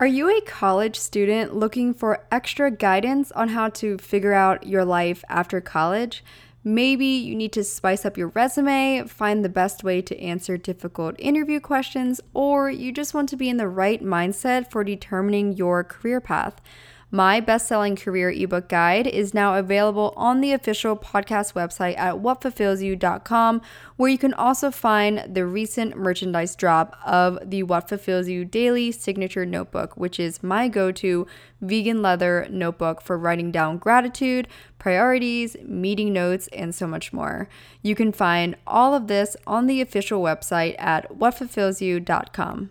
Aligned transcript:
Are 0.00 0.06
you 0.06 0.34
a 0.34 0.40
college 0.40 0.96
student 0.96 1.54
looking 1.54 1.92
for 1.92 2.24
extra 2.32 2.70
guidance 2.70 3.30
on 3.32 3.50
how 3.50 3.68
to 3.68 3.98
figure 3.98 4.32
out 4.32 4.66
your 4.66 4.82
life 4.82 5.22
after 5.28 5.60
college? 5.60 6.24
Maybe 6.64 7.04
you 7.04 7.36
need 7.36 7.52
to 7.52 7.62
spice 7.62 8.06
up 8.06 8.16
your 8.16 8.28
resume, 8.28 9.04
find 9.06 9.44
the 9.44 9.50
best 9.50 9.84
way 9.84 10.00
to 10.00 10.18
answer 10.18 10.56
difficult 10.56 11.16
interview 11.18 11.60
questions, 11.60 12.18
or 12.32 12.70
you 12.70 12.92
just 12.92 13.12
want 13.12 13.28
to 13.28 13.36
be 13.36 13.50
in 13.50 13.58
the 13.58 13.68
right 13.68 14.02
mindset 14.02 14.70
for 14.70 14.84
determining 14.84 15.52
your 15.58 15.84
career 15.84 16.22
path. 16.22 16.62
My 17.12 17.40
best 17.40 17.66
selling 17.66 17.96
career 17.96 18.30
ebook 18.30 18.68
guide 18.68 19.08
is 19.08 19.34
now 19.34 19.56
available 19.56 20.14
on 20.16 20.40
the 20.40 20.52
official 20.52 20.96
podcast 20.96 21.54
website 21.54 21.98
at 21.98 22.16
whatfulfillsyou.com, 22.16 23.62
where 23.96 24.08
you 24.08 24.16
can 24.16 24.32
also 24.32 24.70
find 24.70 25.34
the 25.34 25.44
recent 25.44 25.96
merchandise 25.96 26.54
drop 26.54 26.96
of 27.04 27.38
the 27.44 27.64
What 27.64 27.88
Fulfills 27.88 28.28
You 28.28 28.44
Daily 28.44 28.92
Signature 28.92 29.44
Notebook, 29.44 29.96
which 29.96 30.20
is 30.20 30.44
my 30.44 30.68
go 30.68 30.92
to 30.92 31.26
vegan 31.60 32.00
leather 32.00 32.46
notebook 32.48 33.02
for 33.02 33.18
writing 33.18 33.50
down 33.50 33.78
gratitude, 33.78 34.46
priorities, 34.78 35.56
meeting 35.64 36.12
notes, 36.12 36.48
and 36.52 36.72
so 36.72 36.86
much 36.86 37.12
more. 37.12 37.48
You 37.82 37.96
can 37.96 38.12
find 38.12 38.54
all 38.68 38.94
of 38.94 39.08
this 39.08 39.36
on 39.48 39.66
the 39.66 39.80
official 39.80 40.22
website 40.22 40.76
at 40.78 41.10
whatfulfillsyou.com. 41.10 42.70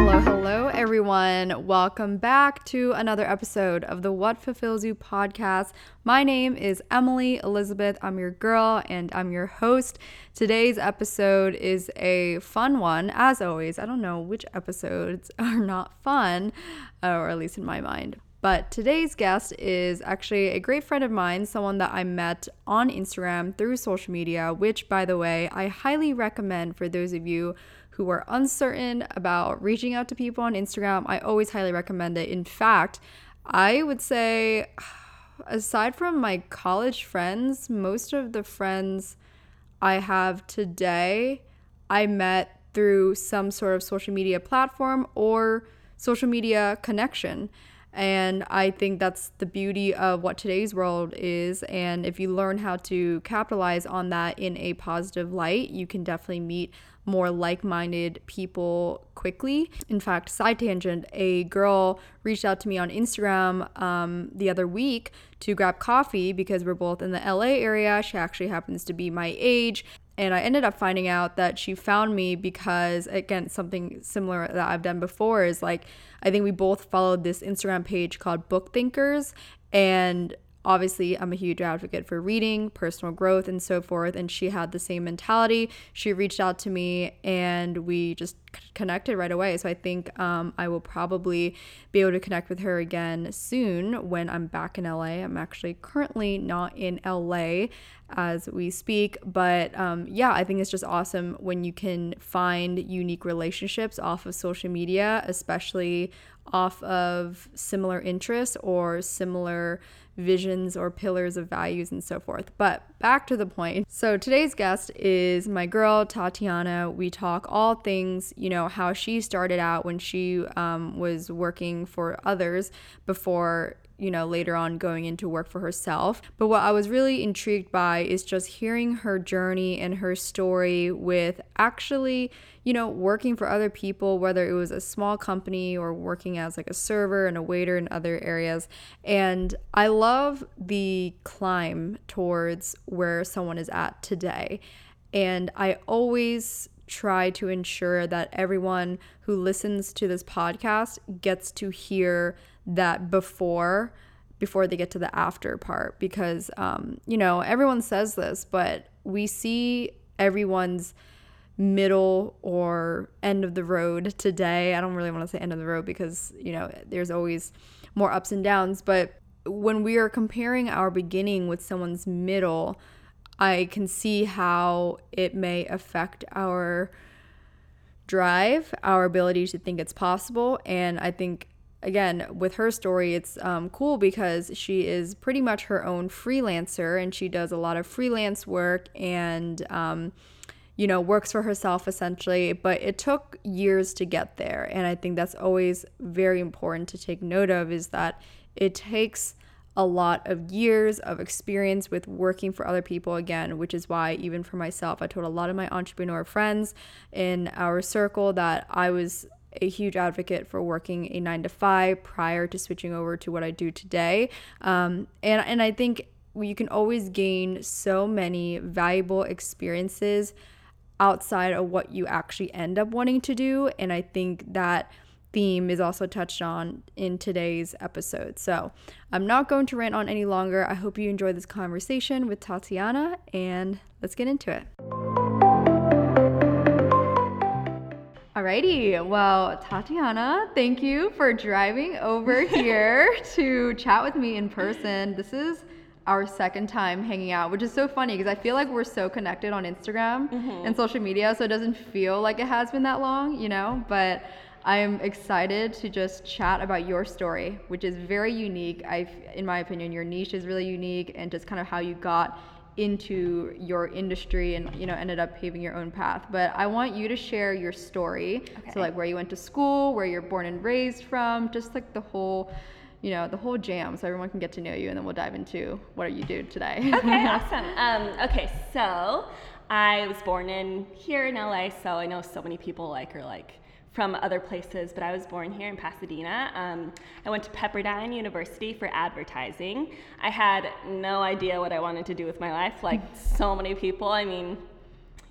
Hello, 0.00 0.18
hello, 0.18 0.66
everyone. 0.68 1.66
Welcome 1.66 2.16
back 2.16 2.64
to 2.64 2.92
another 2.92 3.28
episode 3.28 3.84
of 3.84 4.00
the 4.00 4.10
What 4.10 4.38
Fulfills 4.38 4.82
You 4.82 4.94
podcast. 4.94 5.72
My 6.04 6.24
name 6.24 6.56
is 6.56 6.82
Emily 6.90 7.38
Elizabeth. 7.44 7.98
I'm 8.00 8.18
your 8.18 8.30
girl 8.30 8.82
and 8.88 9.12
I'm 9.14 9.30
your 9.30 9.44
host. 9.44 9.98
Today's 10.34 10.78
episode 10.78 11.54
is 11.54 11.90
a 11.96 12.38
fun 12.38 12.78
one, 12.78 13.10
as 13.10 13.42
always. 13.42 13.78
I 13.78 13.84
don't 13.84 14.00
know 14.00 14.18
which 14.18 14.46
episodes 14.54 15.30
are 15.38 15.58
not 15.58 16.02
fun, 16.02 16.54
uh, 17.02 17.08
or 17.08 17.28
at 17.28 17.38
least 17.38 17.58
in 17.58 17.64
my 17.66 17.82
mind. 17.82 18.16
But 18.40 18.70
today's 18.70 19.14
guest 19.14 19.52
is 19.58 20.00
actually 20.00 20.48
a 20.48 20.60
great 20.60 20.82
friend 20.82 21.04
of 21.04 21.10
mine, 21.10 21.44
someone 21.44 21.76
that 21.76 21.92
I 21.92 22.04
met 22.04 22.48
on 22.66 22.88
Instagram 22.88 23.54
through 23.56 23.76
social 23.76 24.12
media, 24.12 24.54
which, 24.54 24.88
by 24.88 25.04
the 25.04 25.18
way, 25.18 25.50
I 25.52 25.68
highly 25.68 26.14
recommend 26.14 26.78
for 26.78 26.88
those 26.88 27.12
of 27.12 27.26
you 27.26 27.54
who 28.00 28.08
are 28.08 28.24
uncertain 28.28 29.06
about 29.10 29.62
reaching 29.62 29.92
out 29.92 30.08
to 30.08 30.14
people 30.14 30.42
on 30.42 30.54
Instagram, 30.54 31.02
I 31.04 31.18
always 31.18 31.50
highly 31.50 31.70
recommend 31.70 32.16
it. 32.16 32.30
In 32.30 32.44
fact, 32.44 32.98
I 33.44 33.82
would 33.82 34.00
say, 34.00 34.70
aside 35.46 35.94
from 35.94 36.18
my 36.18 36.38
college 36.48 37.04
friends, 37.04 37.68
most 37.68 38.14
of 38.14 38.32
the 38.32 38.42
friends 38.42 39.18
I 39.82 39.96
have 39.96 40.46
today, 40.46 41.42
I 41.90 42.06
met 42.06 42.62
through 42.72 43.16
some 43.16 43.50
sort 43.50 43.74
of 43.74 43.82
social 43.82 44.14
media 44.14 44.40
platform 44.40 45.06
or 45.14 45.68
social 45.98 46.28
media 46.28 46.78
connection. 46.80 47.50
And 47.92 48.44
I 48.48 48.70
think 48.70 48.98
that's 48.98 49.32
the 49.36 49.46
beauty 49.46 49.92
of 49.92 50.22
what 50.22 50.38
today's 50.38 50.74
world 50.74 51.12
is. 51.18 51.64
And 51.64 52.06
if 52.06 52.18
you 52.18 52.32
learn 52.32 52.56
how 52.56 52.76
to 52.76 53.20
capitalize 53.22 53.84
on 53.84 54.08
that 54.08 54.38
in 54.38 54.56
a 54.56 54.72
positive 54.72 55.34
light, 55.34 55.68
you 55.68 55.86
can 55.86 56.02
definitely 56.02 56.40
meet 56.40 56.72
more 57.10 57.30
like 57.30 57.64
minded 57.64 58.20
people 58.26 59.06
quickly. 59.14 59.70
In 59.88 60.00
fact, 60.00 60.28
side 60.28 60.58
tangent, 60.58 61.04
a 61.12 61.44
girl 61.44 62.00
reached 62.22 62.44
out 62.44 62.60
to 62.60 62.68
me 62.68 62.78
on 62.78 62.88
Instagram 62.88 63.68
um, 63.80 64.30
the 64.34 64.48
other 64.48 64.66
week 64.66 65.12
to 65.40 65.54
grab 65.54 65.78
coffee 65.78 66.32
because 66.32 66.64
we're 66.64 66.74
both 66.74 67.02
in 67.02 67.10
the 67.10 67.18
LA 67.18 67.56
area. 67.58 68.02
She 68.02 68.16
actually 68.16 68.48
happens 68.48 68.84
to 68.84 68.92
be 68.92 69.10
my 69.10 69.34
age. 69.38 69.84
And 70.16 70.34
I 70.34 70.40
ended 70.40 70.64
up 70.64 70.78
finding 70.78 71.08
out 71.08 71.36
that 71.36 71.58
she 71.58 71.74
found 71.74 72.14
me 72.14 72.34
because, 72.36 73.06
again, 73.06 73.48
something 73.48 74.00
similar 74.02 74.46
that 74.48 74.68
I've 74.68 74.82
done 74.82 75.00
before 75.00 75.44
is 75.44 75.62
like, 75.62 75.84
I 76.22 76.30
think 76.30 76.44
we 76.44 76.50
both 76.50 76.84
followed 76.84 77.24
this 77.24 77.40
Instagram 77.40 77.84
page 77.84 78.18
called 78.18 78.48
Book 78.48 78.72
Thinkers. 78.72 79.34
And 79.72 80.34
obviously 80.64 81.18
i'm 81.18 81.32
a 81.32 81.36
huge 81.36 81.60
advocate 81.60 82.06
for 82.06 82.20
reading 82.20 82.70
personal 82.70 83.12
growth 83.12 83.48
and 83.48 83.62
so 83.62 83.80
forth 83.80 84.14
and 84.16 84.30
she 84.30 84.50
had 84.50 84.72
the 84.72 84.78
same 84.78 85.04
mentality. 85.04 85.70
She 85.92 86.12
reached 86.12 86.40
out 86.40 86.58
to 86.60 86.70
me 86.70 87.18
and 87.24 87.78
we 87.78 88.14
just 88.14 88.36
connected 88.74 89.16
right 89.16 89.30
away. 89.30 89.56
So 89.56 89.68
i 89.68 89.74
think 89.74 90.18
um, 90.18 90.52
i 90.58 90.68
will 90.68 90.80
probably 90.80 91.54
be 91.92 92.00
able 92.00 92.12
to 92.12 92.20
connect 92.20 92.48
with 92.48 92.60
her 92.60 92.78
again 92.78 93.32
soon 93.32 94.08
when 94.08 94.28
i'm 94.28 94.46
back 94.46 94.78
in 94.78 94.84
la 94.84 95.02
i'm 95.02 95.36
actually 95.36 95.76
currently 95.80 96.38
not 96.38 96.76
in 96.76 97.00
la 97.04 97.66
as 98.10 98.48
we 98.52 98.70
speak 98.70 99.16
but 99.24 99.76
um, 99.78 100.06
yeah 100.08 100.32
i 100.32 100.42
think 100.42 100.60
it's 100.60 100.70
just 100.70 100.84
awesome 100.84 101.36
when 101.40 101.64
you 101.64 101.72
can 101.72 102.14
find 102.18 102.78
unique 102.90 103.24
relationships 103.24 103.98
off 103.98 104.26
of 104.26 104.34
social 104.34 104.70
media 104.70 105.24
especially 105.26 106.10
off 106.52 106.82
of 106.82 107.48
similar 107.54 108.00
interests 108.00 108.56
or 108.62 109.00
similar 109.02 109.80
visions 110.16 110.76
or 110.76 110.90
pillars 110.90 111.36
of 111.36 111.48
values 111.48 111.90
and 111.90 112.02
so 112.02 112.20
forth. 112.20 112.50
But 112.58 112.82
back 112.98 113.26
to 113.28 113.36
the 113.36 113.46
point. 113.46 113.86
So 113.88 114.16
today's 114.16 114.54
guest 114.54 114.90
is 114.94 115.48
my 115.48 115.66
girl, 115.66 116.04
Tatiana. 116.06 116.90
We 116.90 117.10
talk 117.10 117.46
all 117.48 117.74
things, 117.76 118.34
you 118.36 118.50
know, 118.50 118.68
how 118.68 118.92
she 118.92 119.20
started 119.20 119.58
out 119.58 119.84
when 119.84 119.98
she 119.98 120.44
um, 120.56 120.98
was 120.98 121.30
working 121.30 121.86
for 121.86 122.18
others 122.24 122.70
before 123.06 123.76
you 124.00 124.10
know, 124.10 124.26
later 124.26 124.56
on 124.56 124.78
going 124.78 125.04
into 125.04 125.28
work 125.28 125.48
for 125.48 125.60
herself. 125.60 126.22
But 126.38 126.46
what 126.46 126.62
I 126.62 126.72
was 126.72 126.88
really 126.88 127.22
intrigued 127.22 127.70
by 127.70 128.00
is 128.00 128.24
just 128.24 128.46
hearing 128.46 128.94
her 128.94 129.18
journey 129.18 129.78
and 129.78 129.96
her 129.96 130.16
story 130.16 130.90
with 130.90 131.40
actually, 131.58 132.30
you 132.64 132.72
know, 132.72 132.88
working 132.88 133.36
for 133.36 133.48
other 133.48 133.68
people, 133.68 134.18
whether 134.18 134.48
it 134.48 134.54
was 134.54 134.70
a 134.70 134.80
small 134.80 135.18
company 135.18 135.76
or 135.76 135.92
working 135.92 136.38
as 136.38 136.56
like 136.56 136.70
a 136.70 136.74
server 136.74 137.26
and 137.26 137.36
a 137.36 137.42
waiter 137.42 137.76
in 137.76 137.88
other 137.90 138.18
areas. 138.24 138.68
And 139.04 139.54
I 139.74 139.88
love 139.88 140.44
the 140.58 141.14
climb 141.24 141.98
towards 142.08 142.74
where 142.86 143.22
someone 143.22 143.58
is 143.58 143.68
at 143.68 144.02
today. 144.02 144.60
And 145.12 145.50
I 145.56 145.78
always 145.86 146.70
try 146.90 147.30
to 147.30 147.48
ensure 147.48 148.06
that 148.06 148.28
everyone 148.32 148.98
who 149.20 149.36
listens 149.36 149.92
to 149.92 150.08
this 150.08 150.24
podcast 150.24 150.98
gets 151.20 151.52
to 151.52 151.70
hear 151.70 152.36
that 152.66 153.10
before 153.10 153.92
before 154.38 154.66
they 154.66 154.76
get 154.76 154.90
to 154.90 154.98
the 154.98 155.14
after 155.14 155.56
part. 155.56 155.98
Because 155.98 156.50
um, 156.56 157.00
you 157.06 157.16
know 157.16 157.40
everyone 157.40 157.80
says 157.80 158.16
this 158.16 158.44
but 158.44 158.88
we 159.04 159.26
see 159.26 159.92
everyone's 160.18 160.92
middle 161.56 162.36
or 162.42 163.10
end 163.22 163.44
of 163.44 163.54
the 163.54 163.64
road 163.64 164.14
today. 164.18 164.74
I 164.74 164.80
don't 164.80 164.94
really 164.94 165.10
want 165.10 165.22
to 165.22 165.28
say 165.28 165.38
end 165.38 165.52
of 165.52 165.58
the 165.58 165.66
road 165.66 165.84
because 165.84 166.32
you 166.38 166.52
know 166.52 166.70
there's 166.86 167.10
always 167.10 167.52
more 167.94 168.12
ups 168.12 168.32
and 168.32 168.42
downs 168.44 168.82
but 168.82 169.14
when 169.46 169.82
we 169.82 169.96
are 169.96 170.08
comparing 170.08 170.68
our 170.68 170.90
beginning 170.90 171.48
with 171.48 171.62
someone's 171.62 172.06
middle 172.06 172.78
i 173.40 173.66
can 173.70 173.86
see 173.86 174.24
how 174.24 174.98
it 175.12 175.34
may 175.34 175.66
affect 175.66 176.24
our 176.32 176.90
drive 178.06 178.74
our 178.82 179.04
ability 179.04 179.46
to 179.46 179.58
think 179.58 179.80
it's 179.80 179.92
possible 179.92 180.58
and 180.66 180.98
i 181.00 181.10
think 181.10 181.46
again, 181.82 182.26
with 182.30 182.54
her 182.54 182.70
story, 182.70 183.14
it's 183.14 183.38
um, 183.42 183.70
cool 183.70 183.96
because 183.96 184.50
she 184.54 184.86
is 184.86 185.14
pretty 185.14 185.40
much 185.40 185.64
her 185.64 185.84
own 185.84 186.08
freelancer 186.08 187.02
and 187.02 187.14
she 187.14 187.28
does 187.28 187.52
a 187.52 187.56
lot 187.56 187.76
of 187.76 187.86
freelance 187.86 188.46
work 188.46 188.88
and, 188.94 189.70
um, 189.70 190.12
you 190.76 190.86
know, 190.86 191.00
works 191.00 191.32
for 191.32 191.42
herself 191.42 191.88
essentially. 191.88 192.52
But 192.52 192.80
it 192.82 192.98
took 192.98 193.38
years 193.44 193.94
to 193.94 194.04
get 194.04 194.36
there. 194.36 194.68
And 194.72 194.86
I 194.86 194.94
think 194.94 195.16
that's 195.16 195.34
always 195.34 195.84
very 195.98 196.40
important 196.40 196.88
to 196.90 196.98
take 196.98 197.22
note 197.22 197.50
of 197.50 197.72
is 197.72 197.88
that 197.88 198.20
it 198.56 198.74
takes 198.74 199.34
a 199.76 199.86
lot 199.86 200.26
of 200.26 200.50
years 200.50 200.98
of 200.98 201.20
experience 201.20 201.90
with 201.90 202.08
working 202.08 202.52
for 202.52 202.66
other 202.66 202.82
people 202.82 203.14
again, 203.14 203.56
which 203.56 203.72
is 203.72 203.88
why, 203.88 204.14
even 204.14 204.42
for 204.42 204.56
myself, 204.56 205.00
I 205.00 205.06
told 205.06 205.24
a 205.24 205.28
lot 205.28 205.48
of 205.48 205.56
my 205.56 205.68
entrepreneur 205.70 206.24
friends 206.24 206.74
in 207.12 207.48
our 207.54 207.80
circle 207.80 208.32
that 208.32 208.66
I 208.68 208.90
was 208.90 209.26
a 209.60 209.68
huge 209.68 209.96
advocate 209.96 210.46
for 210.46 210.62
working 210.62 211.12
a 211.14 211.20
nine 211.20 211.42
to 211.42 211.48
five 211.48 212.02
prior 212.02 212.46
to 212.46 212.58
switching 212.58 212.92
over 212.94 213.16
to 213.16 213.32
what 213.32 213.42
I 213.42 213.50
do 213.50 213.70
today. 213.70 214.30
Um, 214.60 215.08
and, 215.22 215.44
and 215.44 215.62
I 215.62 215.72
think 215.72 216.06
you 216.36 216.54
can 216.54 216.68
always 216.68 217.08
gain 217.08 217.62
so 217.62 218.06
many 218.06 218.58
valuable 218.58 219.22
experiences 219.22 220.34
outside 221.00 221.52
of 221.52 221.70
what 221.70 221.92
you 221.92 222.06
actually 222.06 222.52
end 222.54 222.78
up 222.78 222.88
wanting 222.88 223.20
to 223.22 223.34
do. 223.34 223.70
And 223.78 223.92
I 223.92 224.02
think 224.02 224.52
that 224.52 224.90
theme 225.32 225.70
is 225.70 225.80
also 225.80 226.06
touched 226.06 226.42
on 226.42 226.82
in 226.96 227.18
today's 227.18 227.74
episode. 227.80 228.38
So 228.38 228.72
I'm 229.12 229.26
not 229.26 229.48
going 229.48 229.66
to 229.66 229.76
rant 229.76 229.94
on 229.94 230.08
any 230.08 230.24
longer. 230.24 230.66
I 230.68 230.74
hope 230.74 230.98
you 230.98 231.10
enjoyed 231.10 231.36
this 231.36 231.46
conversation 231.46 232.26
with 232.26 232.40
Tatiana, 232.40 233.16
and 233.32 233.80
let's 234.02 234.14
get 234.14 234.28
into 234.28 234.50
it. 234.50 234.64
Alrighty, 238.36 239.06
well, 239.06 239.58
Tatiana, 239.58 240.48
thank 240.54 240.82
you 240.82 241.10
for 241.10 241.32
driving 241.32 241.96
over 241.96 242.42
here 242.46 243.16
to 243.34 243.74
chat 243.74 244.02
with 244.02 244.14
me 244.14 244.36
in 244.36 244.48
person. 244.48 245.14
This 245.14 245.32
is 245.32 245.64
our 246.06 246.26
second 246.26 246.68
time 246.68 247.04
hanging 247.04 247.32
out, 247.32 247.50
which 247.50 247.62
is 247.62 247.72
so 247.72 247.86
funny 247.86 248.16
because 248.16 248.30
I 248.30 248.34
feel 248.34 248.54
like 248.54 248.68
we're 248.68 248.84
so 248.84 249.08
connected 249.08 249.52
on 249.52 249.64
Instagram 249.64 250.30
mm-hmm. 250.30 250.66
and 250.66 250.74
social 250.74 251.00
media, 251.00 251.34
so 251.36 251.44
it 251.44 251.48
doesn't 251.48 251.74
feel 251.74 252.20
like 252.20 252.40
it 252.40 252.46
has 252.46 252.70
been 252.70 252.82
that 252.84 253.00
long, 253.00 253.38
you 253.38 253.48
know? 253.48 253.84
But 253.88 254.24
I'm 254.64 255.00
excited 255.00 255.72
to 255.74 255.88
just 255.88 256.24
chat 256.24 256.60
about 256.60 256.86
your 256.86 257.04
story, 257.04 257.58
which 257.68 257.84
is 257.84 257.96
very 257.96 258.32
unique. 258.32 258.82
I, 258.86 259.08
in 259.34 259.46
my 259.46 259.60
opinion, 259.60 259.90
your 259.90 260.04
niche 260.04 260.34
is 260.34 260.46
really 260.46 260.66
unique, 260.66 261.12
and 261.14 261.30
just 261.30 261.46
kind 261.46 261.60
of 261.60 261.66
how 261.66 261.78
you 261.78 261.94
got 261.94 262.38
into 262.76 263.54
your 263.58 263.88
industry 263.88 264.54
and 264.54 264.74
you 264.74 264.86
know 264.86 264.94
ended 264.94 265.18
up 265.18 265.36
paving 265.36 265.60
your 265.60 265.74
own 265.74 265.90
path. 265.90 266.26
But 266.30 266.52
I 266.54 266.66
want 266.66 266.94
you 266.94 267.08
to 267.08 267.16
share 267.16 267.52
your 267.54 267.72
story. 267.72 268.44
Okay. 268.58 268.70
So 268.72 268.80
like 268.80 268.94
where 268.94 269.06
you 269.06 269.14
went 269.14 269.30
to 269.30 269.36
school, 269.36 269.94
where 269.94 270.06
you're 270.06 270.22
born 270.22 270.46
and 270.46 270.62
raised 270.62 271.04
from, 271.04 271.50
just 271.50 271.74
like 271.74 271.92
the 271.92 272.00
whole 272.00 272.52
you 273.02 273.10
know 273.10 273.26
the 273.26 273.36
whole 273.36 273.56
jam 273.56 273.96
so 273.96 274.06
everyone 274.06 274.28
can 274.28 274.38
get 274.40 274.52
to 274.52 274.60
know 274.60 274.74
you 274.74 274.88
and 274.90 274.96
then 274.98 275.04
we'll 275.04 275.14
dive 275.14 275.34
into 275.34 275.80
what 275.94 276.12
you 276.12 276.22
do 276.22 276.42
today 276.42 276.90
okay 276.94 277.26
awesome 277.26 277.64
um, 277.78 278.08
okay 278.20 278.52
so 278.74 279.24
i 279.70 280.06
was 280.06 280.18
born 280.22 280.50
in 280.50 280.86
here 280.94 281.26
in 281.26 281.34
la 281.34 281.70
so 281.82 281.92
i 281.92 282.04
know 282.04 282.20
so 282.20 282.42
many 282.42 282.58
people 282.58 282.90
like 282.90 283.16
are 283.16 283.24
like 283.24 283.52
from 283.92 284.14
other 284.16 284.38
places, 284.38 284.92
but 284.92 285.02
I 285.02 285.12
was 285.12 285.26
born 285.26 285.52
here 285.52 285.68
in 285.68 285.76
Pasadena. 285.76 286.50
Um, 286.54 286.92
I 287.26 287.30
went 287.30 287.42
to 287.44 287.50
Pepperdine 287.50 288.14
University 288.14 288.72
for 288.72 288.88
advertising. 288.92 289.94
I 290.22 290.30
had 290.30 290.68
no 290.86 291.22
idea 291.22 291.58
what 291.58 291.72
I 291.72 291.80
wanted 291.80 292.06
to 292.06 292.14
do 292.14 292.24
with 292.24 292.38
my 292.38 292.52
life, 292.52 292.82
like 292.82 293.00
so 293.14 293.56
many 293.56 293.74
people. 293.74 294.08
I 294.08 294.24
mean, 294.24 294.56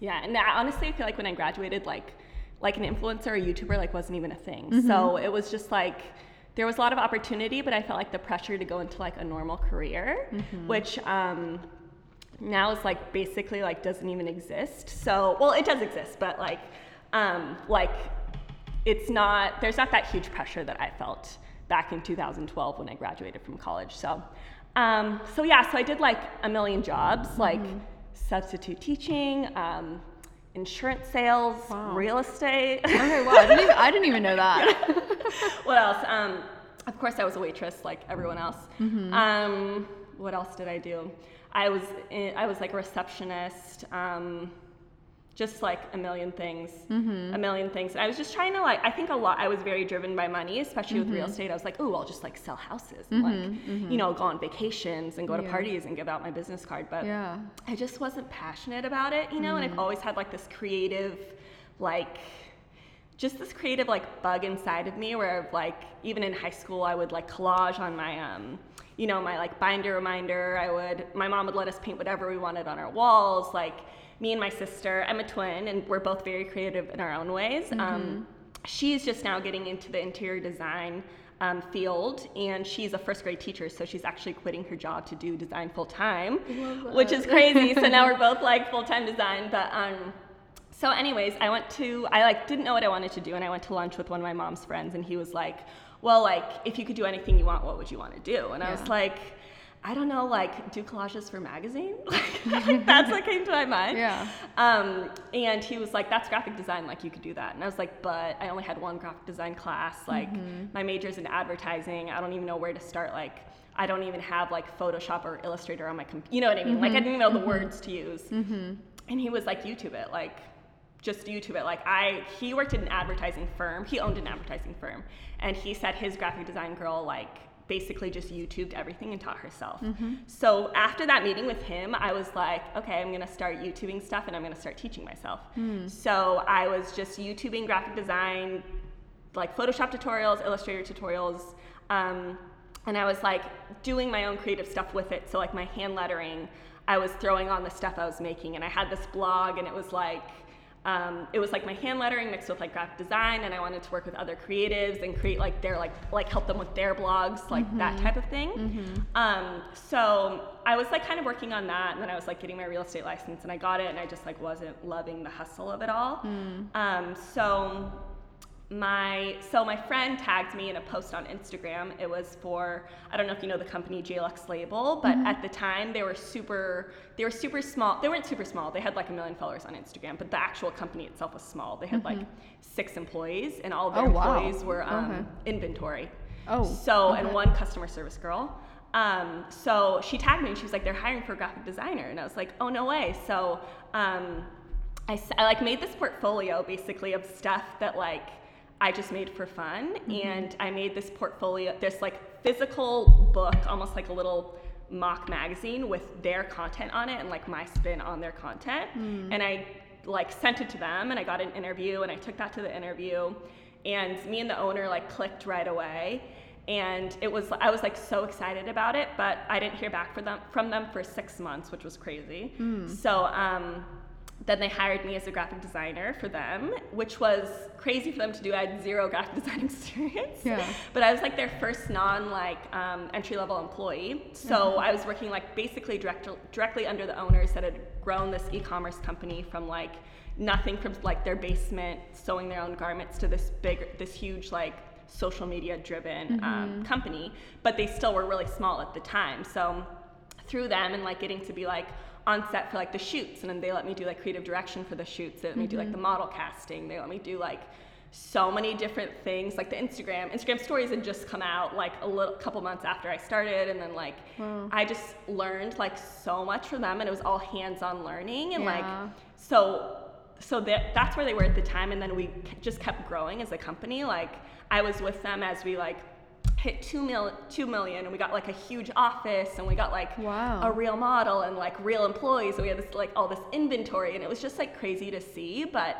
yeah, 0.01 0.21
and 0.23 0.35
I, 0.38 0.59
honestly, 0.59 0.89
I 0.89 0.91
feel 0.91 1.06
like 1.06 1.17
when 1.17 1.25
I 1.25 1.33
graduated, 1.33 1.85
like 1.85 2.13
like 2.61 2.75
an 2.75 2.83
influencer 2.83 3.27
or 3.27 3.38
YouTuber, 3.39 3.77
like 3.77 3.94
wasn't 3.94 4.17
even 4.17 4.33
a 4.33 4.35
thing. 4.35 4.65
Mm-hmm. 4.65 4.88
So 4.88 5.15
it 5.15 5.29
was 5.29 5.50
just 5.50 5.71
like 5.71 6.01
there 6.56 6.65
was 6.65 6.77
a 6.77 6.81
lot 6.81 6.91
of 6.91 7.00
opportunity, 7.00 7.61
but 7.61 7.71
I 7.71 7.81
felt 7.81 7.97
like 7.97 8.11
the 8.11 8.19
pressure 8.19 8.57
to 8.57 8.65
go 8.65 8.79
into 8.79 8.97
like 9.00 9.15
a 9.17 9.23
normal 9.23 9.57
career, 9.57 10.27
mm-hmm. 10.31 10.67
which. 10.67 11.00
Um, 11.00 11.59
now 12.41 12.71
is 12.71 12.83
like 12.85 13.11
basically 13.11 13.61
like 13.61 13.83
doesn't 13.83 14.09
even 14.09 14.25
exist. 14.25 14.88
So 14.89 15.35
well, 15.41 15.51
it 15.51 15.65
does 15.65 15.81
exist, 15.81 16.19
but 16.19 16.39
like 16.39 16.61
um, 17.11 17.57
like 17.67 17.91
it's 18.86 19.10
not 19.10 19.62
there's 19.62 19.78
not 19.78 19.92
that 19.92 20.08
huge 20.08 20.31
pressure 20.31 20.64
that 20.64 20.80
I 20.80 20.90
felt 20.98 21.38
back 21.68 21.92
in 21.92 22.02
2012 22.02 22.80
when 22.80 22.90
I 22.90 22.96
graduated 22.96 23.42
from 23.42 23.58
college. 23.58 23.96
So 23.96 24.22
um, 24.76 25.20
so 25.36 25.44
yeah, 25.44 25.70
so 25.72 25.78
I 25.78 25.84
did 25.84 26.00
like 26.00 26.20
a 26.44 26.50
million 26.50 26.81
jobs, 26.84 27.30
mm-hmm. 27.30 27.42
like 27.42 27.62
substitute 28.14 28.80
teaching, 28.80 29.50
um, 29.56 30.02
insurance 30.56 31.08
sales, 31.08 31.62
wow. 31.70 31.94
real 31.94 32.20
estate. 32.20 32.81
Okay, 32.86 33.24
wow, 33.26 33.31
I 33.31 33.46
didn't 33.48 33.64
even, 33.64 33.76
I 33.76 33.92
didn't 33.92 34.08
even 34.08 34.24
know 34.24 34.36
that. 34.36 35.60
what 35.64 35.78
else? 35.78 35.98
Um, 36.08 36.44
of 36.88 37.00
course, 37.00 37.16
I 37.20 37.24
was 37.24 37.36
a 37.36 37.40
waitress 37.40 37.84
like 37.84 38.02
everyone 38.10 38.38
else. 38.38 38.58
Mm-hmm. 38.80 39.14
Um, 39.14 39.88
what 40.18 40.34
else 40.34 40.56
did 40.56 40.68
I 40.68 40.78
do? 40.78 41.12
I 41.52 41.70
was 41.70 41.81
in, 42.10 42.36
I 42.38 42.46
was 42.46 42.60
like 42.62 42.74
a 42.74 42.78
receptionist. 42.78 43.86
Um, 43.92 44.52
just 45.39 45.62
like 45.62 45.80
a 45.94 45.97
million 45.97 46.33
things, 46.33 46.69
mm-hmm. 46.91 47.33
a 47.33 47.38
million 47.38 47.69
things. 47.69 47.94
And 47.94 48.01
I 48.01 48.07
was 48.07 48.18
just 48.18 48.33
trying 48.33 48.51
to 48.56 48.62
like, 48.62 48.81
I 48.83 48.91
think 48.91 49.09
a 49.09 49.15
lot, 49.15 49.39
I 49.39 49.47
was 49.47 49.62
very 49.62 49.86
driven 49.86 50.13
by 50.13 50.27
money, 50.27 50.59
especially 50.59 51.00
mm-hmm. 51.00 51.12
with 51.12 51.15
real 51.15 51.24
mm-hmm. 51.24 51.31
estate. 51.31 51.50
I 51.50 51.53
was 51.53 51.63
like, 51.63 51.77
oh, 51.80 51.95
I'll 51.95 52.03
just 52.03 52.24
like 52.24 52.36
sell 52.36 52.57
houses 52.57 53.06
and 53.09 53.24
like, 53.24 53.33
mm-hmm. 53.36 53.89
you 53.89 53.97
know, 53.97 54.12
go 54.12 54.25
on 54.25 54.38
vacations 54.38 55.18
and 55.18 55.25
go 55.30 55.38
to 55.38 55.44
parties 55.44 55.86
and 55.86 55.95
give 55.95 56.09
out 56.09 56.21
my 56.21 56.30
business 56.30 56.65
card. 56.65 56.88
But 56.89 57.06
yeah. 57.06 57.39
I 57.69 57.74
just 57.77 58.01
wasn't 58.01 58.30
passionate 58.30 58.83
about 58.83 59.13
it, 59.13 59.31
you 59.31 59.39
know, 59.39 59.56
and 59.56 59.63
I've 59.63 59.71
mm-hmm. 59.71 59.80
always 59.80 60.00
had 60.00 60.18
like 60.18 60.30
this 60.30 60.45
creative, 60.51 61.18
like, 61.80 62.18
just 63.15 63.39
this 63.39 63.53
creative 63.53 63.88
like 63.88 64.21
bug 64.21 64.44
inside 64.44 64.88
of 64.89 64.97
me 64.97 65.15
where 65.15 65.50
like 65.53 65.83
even 66.03 66.21
in 66.21 66.33
high 66.33 66.50
school 66.50 66.83
I 66.83 66.95
would 66.95 67.12
like 67.12 67.30
collage 67.30 67.77
on 67.77 67.94
my 67.94 68.18
um 68.18 68.57
you 68.95 69.07
know 69.07 69.21
my 69.21 69.38
like 69.38 69.59
binder 69.59 69.94
reminder 69.94 70.57
I 70.57 70.71
would 70.71 71.06
my 71.13 71.27
mom 71.27 71.45
would 71.47 71.56
let 71.56 71.68
us 71.68 71.80
paint 71.81 71.97
whatever 71.97 72.30
we 72.30 72.38
wanted 72.38 72.65
on 72.65 72.80
our 72.80 72.89
walls 72.89 73.53
like 73.53 73.80
me 74.19 74.31
and 74.31 74.39
my 74.39 74.50
sister, 74.50 75.06
I'm 75.07 75.19
a 75.19 75.27
twin, 75.27 75.68
and 75.68 75.88
we're 75.88 76.00
both 76.00 76.24
very 76.24 76.44
creative 76.44 76.89
in 76.89 77.00
our 77.00 77.13
own 77.13 77.31
ways. 77.31 77.69
Mm-hmm. 77.69 77.80
Um, 77.80 78.27
she's 78.66 79.06
just 79.06 79.24
now 79.24 79.39
getting 79.39 79.68
into 79.68 79.92
the 79.92 80.00
interior 80.00 80.42
design 80.42 81.04
um, 81.42 81.62
field, 81.71 82.27
and 82.36 82.68
she's 82.68 82.94
a 82.94 82.98
first 82.98 83.24
grade 83.24 83.39
teacher, 83.39 83.69
so 83.69 83.86
she's 83.86 84.04
actually 84.04 84.33
quitting 84.33 84.63
her 84.66 84.75
job 84.75 85.06
to 85.07 85.16
do 85.16 85.38
design 85.38 85.69
full 85.69 85.86
time, 85.86 86.39
which 86.94 87.12
is 87.12 87.25
crazy. 87.25 87.74
so 87.74 87.81
now 87.81 88.06
we're 88.06 88.18
both 88.30 88.42
like 88.42 88.69
full 88.69 88.83
time 88.83 89.06
design, 89.06 89.50
but. 89.50 89.74
Um, 89.74 90.13
so 90.71 90.92
anyways 90.92 91.33
i 91.42 91.50
went 91.50 91.69
to 91.69 92.07
i 92.12 92.21
like 92.21 92.48
didn't 92.48 92.63
know 92.63 92.74
what 92.74 92.86
i 92.86 92.88
wanted 92.88 93.12
to 93.12 93.19
do 93.19 93.36
and 93.36 93.44
i 93.44 93.50
went 93.50 93.62
to 93.62 93.74
lunch 93.74 93.98
with 93.98 94.10
one 94.10 94.21
of 94.21 94.24
my 94.24 94.31
mom's 94.31 94.63
friends 94.63 94.95
and 94.95 95.04
he 95.04 95.18
was 95.18 95.33
like 95.33 95.60
well 96.01 96.21
like 96.21 96.45
if 96.63 96.80
you 96.80 96.86
could 96.86 96.95
do 96.95 97.04
anything 97.04 97.38
you 97.38 97.44
want 97.44 97.66
what 97.66 97.77
would 97.77 97.92
you 97.92 97.98
want 97.98 98.13
to 98.13 98.19
do 98.21 98.51
and 98.51 98.63
yeah. 98.63 98.69
i 98.69 98.71
was 98.71 98.88
like 98.88 99.18
I 99.84 99.94
don't 99.94 100.10
know, 100.10 100.26
like 100.26 100.72
do 100.72 100.84
collages 100.84 101.30
for 101.30 101.40
magazine. 101.40 101.96
Like 102.46 102.86
that's 102.86 103.12
what 103.12 103.26
came 103.26 103.44
to 103.46 103.52
my 103.52 103.66
mind. 103.66 103.98
Yeah. 103.98 104.26
Um, 104.56 105.10
and 105.34 105.62
he 105.62 105.78
was 105.78 105.94
like, 105.94 106.10
"That's 106.10 106.30
graphic 106.30 106.56
design. 106.56 106.88
Like 106.88 107.04
you 107.04 107.12
could 107.12 107.22
do 107.22 107.34
that." 107.34 107.54
And 107.54 107.62
I 107.62 107.68
was 107.68 107.78
like, 107.78 108.02
"But 108.02 108.38
I 108.40 108.48
only 108.48 108.64
had 108.64 108.80
one 108.80 108.98
graphic 108.98 109.26
design 109.26 109.56
class. 109.56 110.08
Like 110.08 110.31
mm-hmm. 110.34 110.68
my 110.74 110.81
major's 110.81 111.18
in 111.18 111.28
advertising. 111.28 112.10
I 112.10 112.22
don't 112.22 112.31
even 112.31 112.46
know 112.46 112.56
where 112.56 112.72
to 112.72 112.80
start. 112.80 113.12
Like 113.12 113.42
I 113.76 113.86
don't 113.86 114.04
even 114.04 114.22
have 114.22 114.52
like 114.52 114.78
Photoshop 114.80 115.26
or 115.26 115.42
Illustrator 115.44 115.86
on 115.88 115.98
my 115.98 116.06
computer. 116.06 116.34
You 116.34 116.42
know 116.42 116.48
what 116.48 116.58
I 116.58 116.64
mean? 116.64 116.76
Mm-hmm. 116.76 116.81
Like 116.81 116.92
I 116.92 116.96
mm-hmm. 116.96 117.04
didn't 117.04 117.20
know 117.20 117.34
the 117.34 117.40
mm-hmm. 117.40 117.48
words 117.50 117.81
to 117.81 117.92
use. 117.92 118.22
Mm-hmm. 118.22 118.76
And 119.10 119.20
he 119.20 119.30
was 119.30 119.46
like, 119.46 119.64
"YouTube 119.64 119.94
it. 119.94 120.12
Like 120.12 120.38
just 121.02 121.26
YouTube 121.26 121.56
it. 121.56 121.64
Like 121.66 121.86
I, 121.86 122.24
he 122.40 122.54
worked 122.54 122.74
in 122.74 122.81
an 122.81 122.88
advertising 122.88 123.48
firm. 123.58 123.86
He 123.86 124.00
owned 124.00 124.18
an 124.18 124.28
advertising 124.28 124.76
firm, 124.80 125.04
and 125.40 125.58
he 125.58 125.74
said 125.74 125.96
his 125.96 126.16
graphic 126.16 126.48
design 126.48 126.76
girl 126.76 127.04
like 127.04 127.38
basically 127.69 128.10
just 128.10 128.33
YouTubed 128.33 128.74
everything 128.74 129.13
and 129.13 129.21
taught 129.21 129.38
herself. 129.38 129.80
Mm-hmm. 129.80 130.16
So 130.27 130.71
after 130.75 131.06
that 131.06 131.24
meeting 131.24 131.45
with 131.45 131.62
him, 131.62 131.95
I 131.95 132.12
was 132.12 132.27
like, 132.36 132.63
okay, 132.75 133.00
I'm 133.01 133.13
gonna 133.13 133.27
start 133.27 133.60
YouTubing 133.60 134.06
stuff 134.06 134.25
and 134.27 134.36
I'm 134.36 134.44
gonna 134.44 134.60
start 134.60 134.75
teaching 134.75 135.06
myself. 135.06 135.39
Mm. 135.57 135.89
So 135.89 136.44
I 136.48 136.68
was 136.68 136.92
just 136.92 137.18
YouTubing 137.18 137.68
graphic 137.68 137.95
design, 137.95 138.63
like 139.36 139.56
Photoshop 139.56 139.92
tutorials, 139.92 140.44
Illustrator 140.45 140.94
tutorials. 140.94 141.54
Um, 141.89 142.38
and 142.88 142.98
I 142.98 143.06
was 143.06 143.21
like 143.24 143.44
doing 143.83 144.10
my 144.10 144.25
own 144.25 144.36
creative 144.38 144.68
stuff 144.68 144.94
with 144.94 145.11
it. 145.11 145.30
So 145.30 145.38
like 145.38 145.54
my 145.54 145.66
hand 145.66 145.95
lettering, 145.95 146.49
I 146.88 146.97
was 146.97 147.11
throwing 147.14 147.49
on 147.49 147.64
the 147.64 147.69
stuff 147.69 147.99
I 147.99 148.06
was 148.07 148.19
making, 148.19 148.56
and 148.56 148.64
I 148.64 148.68
had 148.68 148.90
this 148.90 149.06
blog, 149.14 149.59
and 149.59 149.68
it 149.68 149.73
was 149.73 149.94
like 149.94 150.23
um, 150.86 151.28
it 151.33 151.40
was 151.40 151.52
like 151.52 151.66
my 151.66 151.74
hand 151.74 152.00
lettering 152.00 152.31
mixed 152.31 152.50
with 152.50 152.59
like 152.59 152.74
graphic 152.74 152.98
design 152.98 153.44
and 153.44 153.54
i 153.54 153.59
wanted 153.59 153.83
to 153.83 153.92
work 153.92 154.06
with 154.06 154.16
other 154.16 154.38
creatives 154.48 155.04
and 155.04 155.18
create 155.18 155.38
like 155.38 155.62
their 155.62 155.78
like 155.78 155.92
like 156.12 156.30
help 156.30 156.48
them 156.48 156.57
with 156.57 156.74
their 156.74 156.95
blogs 156.95 157.50
like 157.50 157.66
mm-hmm. 157.66 157.78
that 157.78 157.98
type 157.98 158.16
of 158.16 158.26
thing 158.26 158.50
mm-hmm. 158.52 159.02
um, 159.16 159.62
so 159.74 160.50
i 160.66 160.76
was 160.76 160.88
like 160.92 161.06
kind 161.06 161.19
of 161.19 161.26
working 161.26 161.52
on 161.54 161.68
that 161.68 161.94
and 161.94 162.02
then 162.02 162.09
i 162.09 162.16
was 162.16 162.28
like 162.28 162.40
getting 162.40 162.57
my 162.57 162.66
real 162.66 162.81
estate 162.81 163.04
license 163.04 163.44
and 163.44 163.52
i 163.52 163.57
got 163.57 163.80
it 163.81 163.88
and 163.88 164.00
i 164.00 164.06
just 164.06 164.26
like 164.26 164.42
wasn't 164.42 164.76
loving 164.88 165.24
the 165.24 165.30
hustle 165.30 165.69
of 165.69 165.81
it 165.81 165.90
all 165.90 166.18
mm. 166.18 166.66
um, 166.76 167.16
so 167.33 167.92
my 168.71 169.35
so 169.40 169.66
my 169.66 169.76
friend 169.76 170.19
tagged 170.19 170.54
me 170.54 170.69
in 170.69 170.76
a 170.76 170.81
post 170.81 171.16
on 171.16 171.26
Instagram. 171.26 171.92
It 171.99 172.07
was 172.07 172.38
for 172.40 172.88
I 173.11 173.18
don't 173.18 173.26
know 173.26 173.33
if 173.33 173.42
you 173.42 173.49
know 173.49 173.57
the 173.57 173.66
company 173.66 174.04
JLux 174.04 174.47
Label, 174.47 174.99
but 175.02 175.16
mm-hmm. 175.16 175.26
at 175.26 175.42
the 175.42 175.49
time 175.49 175.92
they 175.92 176.04
were 176.04 176.14
super 176.14 176.92
they 177.18 177.23
were 177.23 177.31
super 177.31 177.64
small. 177.64 177.99
They 177.99 178.09
weren't 178.09 178.28
super 178.28 178.45
small. 178.45 178.69
They 178.69 178.80
had 178.80 178.95
like 178.95 179.09
a 179.09 179.14
million 179.14 179.35
followers 179.35 179.66
on 179.66 179.73
Instagram, 179.73 180.19
but 180.19 180.30
the 180.30 180.40
actual 180.40 180.69
company 180.69 181.06
itself 181.06 181.33
was 181.33 181.42
small. 181.42 181.78
They 181.78 181.88
had 181.88 182.04
mm-hmm. 182.04 182.19
like 182.19 182.28
six 182.61 182.95
employees, 182.95 183.59
and 183.64 183.73
all 183.73 183.88
of 183.88 183.95
their 183.95 184.04
oh, 184.04 184.07
employees 184.07 184.61
wow. 184.61 184.68
were 184.68 184.83
um, 184.83 185.11
okay. 185.11 185.26
inventory. 185.47 186.11
Oh, 186.47 186.64
so 186.64 187.09
okay. 187.09 187.21
and 187.21 187.33
one 187.33 187.56
customer 187.56 187.88
service 187.88 188.18
girl. 188.18 188.56
Um, 188.94 189.45
so 189.49 190.02
she 190.04 190.18
tagged 190.18 190.44
me 190.44 190.49
and 190.49 190.57
she 190.57 190.64
was 190.64 190.73
like, 190.73 190.83
"They're 190.83 190.94
hiring 190.94 191.23
for 191.23 191.33
a 191.33 191.38
graphic 191.38 191.66
designer," 191.66 192.09
and 192.09 192.19
I 192.19 192.23
was 192.23 192.38
like, 192.38 192.49
"Oh 192.61 192.69
no 192.69 192.85
way!" 192.85 193.16
So 193.26 193.59
um, 193.95 194.44
I, 195.07 195.19
I 195.40 195.44
like 195.44 195.64
made 195.64 195.81
this 195.81 195.95
portfolio 195.95 196.61
basically 196.61 197.14
of 197.14 197.26
stuff 197.26 197.64
that 197.80 197.97
like 197.97 198.30
I 198.81 198.92
just 198.92 199.12
made 199.12 199.30
for 199.30 199.45
fun. 199.45 199.95
Mm-hmm. 199.95 200.28
And 200.28 200.56
I 200.59 200.71
made 200.71 200.95
this 200.95 201.12
portfolio, 201.14 201.76
this 201.80 202.02
like 202.02 202.44
physical 202.44 203.30
book, 203.33 203.56
almost 203.68 203.95
like 203.95 204.09
a 204.09 204.14
little 204.14 204.57
mock 204.92 205.30
magazine 205.30 205.88
with 205.88 206.21
their 206.24 206.44
content 206.44 206.92
on 206.94 207.09
it 207.09 207.19
and 207.19 207.30
like 207.30 207.48
my 207.48 207.66
spin 207.66 208.02
on 208.02 208.19
their 208.19 208.31
content. 208.31 208.90
Mm. 208.98 209.30
And 209.31 209.44
I 209.44 209.68
like 210.06 210.31
sent 210.31 210.62
it 210.62 210.69
to 210.69 210.78
them 210.78 211.12
and 211.12 211.19
I 211.19 211.24
got 211.24 211.42
an 211.42 211.52
interview 211.52 212.02
and 212.02 212.12
I 212.12 212.16
took 212.16 212.38
that 212.38 212.54
to 212.54 212.62
the 212.62 212.76
interview. 212.76 213.33
And 213.86 214.24
me 214.26 214.40
and 214.40 214.50
the 214.50 214.57
owner 214.57 214.88
like 214.88 215.09
clicked 215.09 215.45
right 215.45 215.68
away. 215.68 216.21
And 216.68 217.18
it 217.21 217.31
was 217.31 217.52
I 217.59 217.71
was 217.71 217.81
like 217.81 217.98
so 217.98 218.24
excited 218.24 218.68
about 218.68 218.95
it, 218.95 219.09
but 219.18 219.40
I 219.50 219.59
didn't 219.59 219.76
hear 219.76 219.90
back 219.90 220.14
from 220.14 220.26
them 220.26 220.40
from 220.52 220.69
them 220.69 220.88
for 220.94 221.04
six 221.04 221.40
months, 221.40 221.71
which 221.71 221.83
was 221.83 221.98
crazy. 221.98 222.54
Mm. 222.59 222.90
So 222.90 223.26
um, 223.26 223.83
then 224.46 224.60
they 224.60 224.69
hired 224.69 225.06
me 225.06 225.16
as 225.16 225.28
a 225.28 225.31
graphic 225.31 225.62
designer 225.62 226.14
for 226.14 226.28
them, 226.28 226.74
which 226.92 227.19
was 227.19 227.50
crazy 227.78 228.12
for 228.12 228.19
them 228.19 228.31
to 228.31 228.42
do. 228.42 228.54
I 228.54 228.66
had 228.66 228.81
zero 228.81 229.10
graphic 229.10 229.44
design 229.44 229.66
experience. 229.66 230.40
Yeah. 230.44 230.66
But 230.94 231.04
I 231.04 231.12
was 231.12 231.22
like 231.22 231.36
their 231.36 231.52
first 231.60 231.90
non 231.90 232.31
like 232.31 232.58
um, 232.74 233.10
entry 233.14 233.38
level 233.38 233.60
employee. 233.60 234.30
So 234.34 234.56
mm-hmm. 234.56 234.80
I 234.80 234.92
was 234.92 235.06
working 235.06 235.30
like 235.30 235.56
basically 235.56 235.98
direct, 235.98 236.28
directly 236.52 236.88
under 236.88 237.06
the 237.06 237.19
owners 237.19 237.52
that 237.52 237.64
had 237.64 237.80
grown 238.02 238.31
this 238.31 238.44
e-commerce 238.52 238.98
company 238.98 239.44
from 239.44 239.68
like 239.68 239.96
nothing 240.38 240.78
from 240.78 240.94
like 241.04 241.26
their 241.26 241.36
basement 241.36 242.00
sewing 242.14 242.48
their 242.48 242.62
own 242.62 242.76
garments 242.76 243.18
to 243.19 243.28
this 243.28 243.52
big, 243.62 243.98
this 243.98 244.14
huge 244.14 244.52
like 244.52 244.76
social 245.08 245.46
media 245.46 245.78
driven 245.78 246.34
um, 246.34 246.40
mm-hmm. 246.40 246.46
um, 246.80 246.84
company. 246.86 247.34
But 247.62 247.76
they 247.76 247.88
still 247.88 248.14
were 248.14 248.26
really 248.26 248.48
small 248.48 248.80
at 248.80 248.94
the 248.94 249.02
time. 249.02 249.44
So 249.44 249.86
through 250.48 250.68
them 250.68 250.94
and 250.94 251.04
like 251.04 251.19
getting 251.19 251.46
to 251.46 251.54
be 251.54 251.68
like 251.68 251.88
on 252.30 252.44
set 252.52 252.69
for 252.69 252.78
like 252.78 252.92
the 252.92 253.00
shoots 253.00 253.42
and 253.42 253.50
then 253.50 253.59
they 253.59 253.71
let 253.74 253.86
me 253.86 253.94
do 253.95 254.06
like 254.06 254.21
creative 254.21 254.44
direction 254.44 254.86
for 254.86 254.95
the 254.95 255.04
shoots 255.04 255.42
they 255.42 255.48
let 255.48 255.57
me 255.57 255.64
mm-hmm. 255.64 255.71
do 255.71 255.78
like 255.78 255.88
the 255.88 255.94
mm-hmm. 255.94 256.04
model 256.04 256.28
casting 256.28 256.88
they 256.88 257.00
let 257.00 257.09
me 257.09 257.18
do 257.18 257.40
like 257.40 257.62
so 258.12 258.52
many 258.52 258.74
different 258.76 259.12
things 259.24 259.56
like 259.56 259.69
the 259.69 259.76
instagram 259.76 260.31
instagram 260.31 260.59
stories 260.62 260.92
had 260.92 261.04
just 261.04 261.28
come 261.28 261.42
out 261.42 261.76
like 261.76 261.94
a 262.02 262.07
little 262.07 262.36
couple 262.36 262.62
months 262.62 262.86
after 262.86 263.09
i 263.09 263.18
started 263.18 263.68
and 263.68 263.80
then 263.81 263.94
like 263.95 264.16
wow. 264.38 264.69
i 264.71 264.86
just 264.86 265.16
learned 265.28 265.78
like 265.80 265.98
so 265.98 266.45
much 266.45 266.68
from 266.68 266.81
them 266.81 267.02
and 267.02 267.07
it 267.07 267.12
was 267.12 267.21
all 267.21 267.40
hands-on 267.40 268.04
learning 268.04 268.54
and 268.54 268.64
yeah. 268.64 268.76
like 268.76 269.12
so 269.36 269.98
so 270.42 270.62
that, 270.62 270.94
that's 270.94 271.18
where 271.18 271.26
they 271.26 271.33
were 271.33 271.44
at 271.44 271.56
the 271.56 271.62
time 271.62 271.92
and 271.92 272.02
then 272.02 272.16
we 272.16 272.30
just 272.62 272.80
kept 272.80 273.07
growing 273.09 273.42
as 273.42 273.52
a 273.52 273.57
company 273.57 274.04
like 274.04 274.36
i 274.71 274.81
was 274.81 275.02
with 275.02 275.21
them 275.24 275.42
as 275.44 275.64
we 275.64 275.78
like 275.78 275.98
hit 276.60 276.81
two 276.81 277.02
mil, 277.02 277.31
two 277.50 277.66
million, 277.66 278.04
and 278.04 278.12
we 278.12 278.18
got 278.18 278.34
like 278.34 278.50
a 278.50 278.54
huge 278.54 278.92
office, 278.96 279.58
and 279.58 279.66
we 279.66 279.76
got 279.76 279.92
like 279.92 280.18
wow. 280.18 280.62
a 280.62 280.72
real 280.72 280.98
model 280.98 281.42
and 281.42 281.56
like 281.56 281.80
real 281.84 282.06
employees. 282.06 282.56
So 282.56 282.62
we 282.62 282.68
had 282.68 282.78
this 282.78 282.94
like 282.94 283.12
all 283.16 283.28
this 283.28 283.40
inventory, 283.52 284.16
and 284.16 284.24
it 284.24 284.30
was 284.30 284.42
just 284.42 284.60
like 284.60 284.78
crazy 284.78 285.10
to 285.12 285.22
see. 285.22 285.64
But 285.64 285.98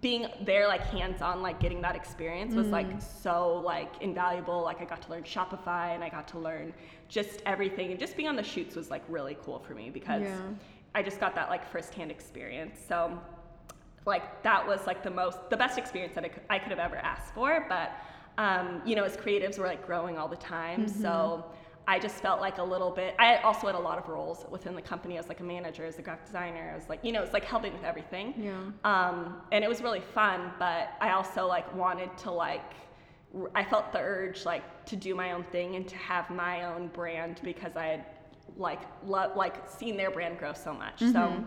being 0.00 0.26
there, 0.44 0.66
like 0.66 0.82
hands 0.82 1.22
on, 1.22 1.42
like 1.42 1.60
getting 1.60 1.80
that 1.82 1.94
experience 1.94 2.54
was 2.54 2.66
mm. 2.66 2.72
like 2.72 2.88
so 3.00 3.62
like 3.64 3.92
invaluable. 4.00 4.62
Like 4.62 4.80
I 4.80 4.84
got 4.84 5.02
to 5.02 5.10
learn 5.10 5.22
Shopify, 5.22 5.94
and 5.94 6.02
I 6.02 6.08
got 6.08 6.26
to 6.28 6.38
learn 6.38 6.74
just 7.08 7.40
everything, 7.46 7.90
and 7.90 8.00
just 8.00 8.16
being 8.16 8.28
on 8.28 8.36
the 8.36 8.42
shoots 8.42 8.74
was 8.74 8.90
like 8.90 9.04
really 9.08 9.36
cool 9.44 9.60
for 9.60 9.74
me 9.74 9.90
because 9.90 10.22
yeah. 10.22 10.40
I 10.94 11.02
just 11.02 11.20
got 11.20 11.34
that 11.36 11.48
like 11.48 11.70
firsthand 11.70 12.10
experience. 12.10 12.78
So 12.88 13.18
like 14.04 14.42
that 14.42 14.66
was 14.66 14.84
like 14.86 15.04
the 15.04 15.10
most 15.10 15.38
the 15.48 15.56
best 15.56 15.78
experience 15.78 16.14
that 16.16 16.24
I 16.24 16.28
could, 16.28 16.42
I 16.50 16.58
could 16.58 16.70
have 16.70 16.80
ever 16.80 16.96
asked 16.96 17.34
for, 17.34 17.66
but 17.68 17.92
um, 18.38 18.82
you 18.84 18.96
know, 18.96 19.04
as 19.04 19.16
creatives, 19.16 19.58
we're 19.58 19.66
like 19.66 19.86
growing 19.86 20.18
all 20.18 20.28
the 20.28 20.36
time. 20.36 20.86
Mm-hmm. 20.86 21.02
So 21.02 21.44
I 21.86 21.98
just 21.98 22.16
felt 22.16 22.40
like 22.40 22.58
a 22.58 22.62
little 22.62 22.90
bit. 22.90 23.14
I 23.18 23.38
also 23.38 23.66
had 23.66 23.74
a 23.74 23.80
lot 23.80 23.98
of 23.98 24.08
roles 24.08 24.46
within 24.50 24.74
the 24.74 24.82
company. 24.82 25.16
I 25.16 25.20
was 25.20 25.28
like 25.28 25.40
a 25.40 25.44
manager, 25.44 25.84
as 25.84 25.98
a 25.98 26.02
graphic 26.02 26.26
designer. 26.26 26.70
I 26.72 26.76
was 26.76 26.88
like, 26.88 27.04
you 27.04 27.12
know, 27.12 27.22
it's 27.22 27.32
like 27.32 27.44
helping 27.44 27.72
with 27.72 27.84
everything. 27.84 28.34
Yeah. 28.38 28.60
Um, 28.84 29.42
and 29.50 29.64
it 29.64 29.68
was 29.68 29.82
really 29.82 30.00
fun, 30.00 30.52
but 30.58 30.92
I 31.00 31.12
also 31.12 31.46
like 31.46 31.72
wanted 31.74 32.16
to 32.18 32.30
like. 32.30 32.72
I 33.54 33.64
felt 33.64 33.92
the 33.92 33.98
urge 33.98 34.44
like 34.44 34.84
to 34.84 34.94
do 34.94 35.14
my 35.14 35.32
own 35.32 35.44
thing 35.44 35.76
and 35.76 35.88
to 35.88 35.96
have 35.96 36.28
my 36.28 36.64
own 36.64 36.88
brand 36.88 37.40
because 37.42 37.76
I 37.76 37.86
had 37.86 38.04
like 38.58 38.82
lo- 39.06 39.32
like 39.34 39.68
seen 39.68 39.96
their 39.96 40.10
brand 40.10 40.38
grow 40.38 40.52
so 40.52 40.74
much. 40.74 41.00
Mm-hmm. 41.00 41.12
So 41.12 41.44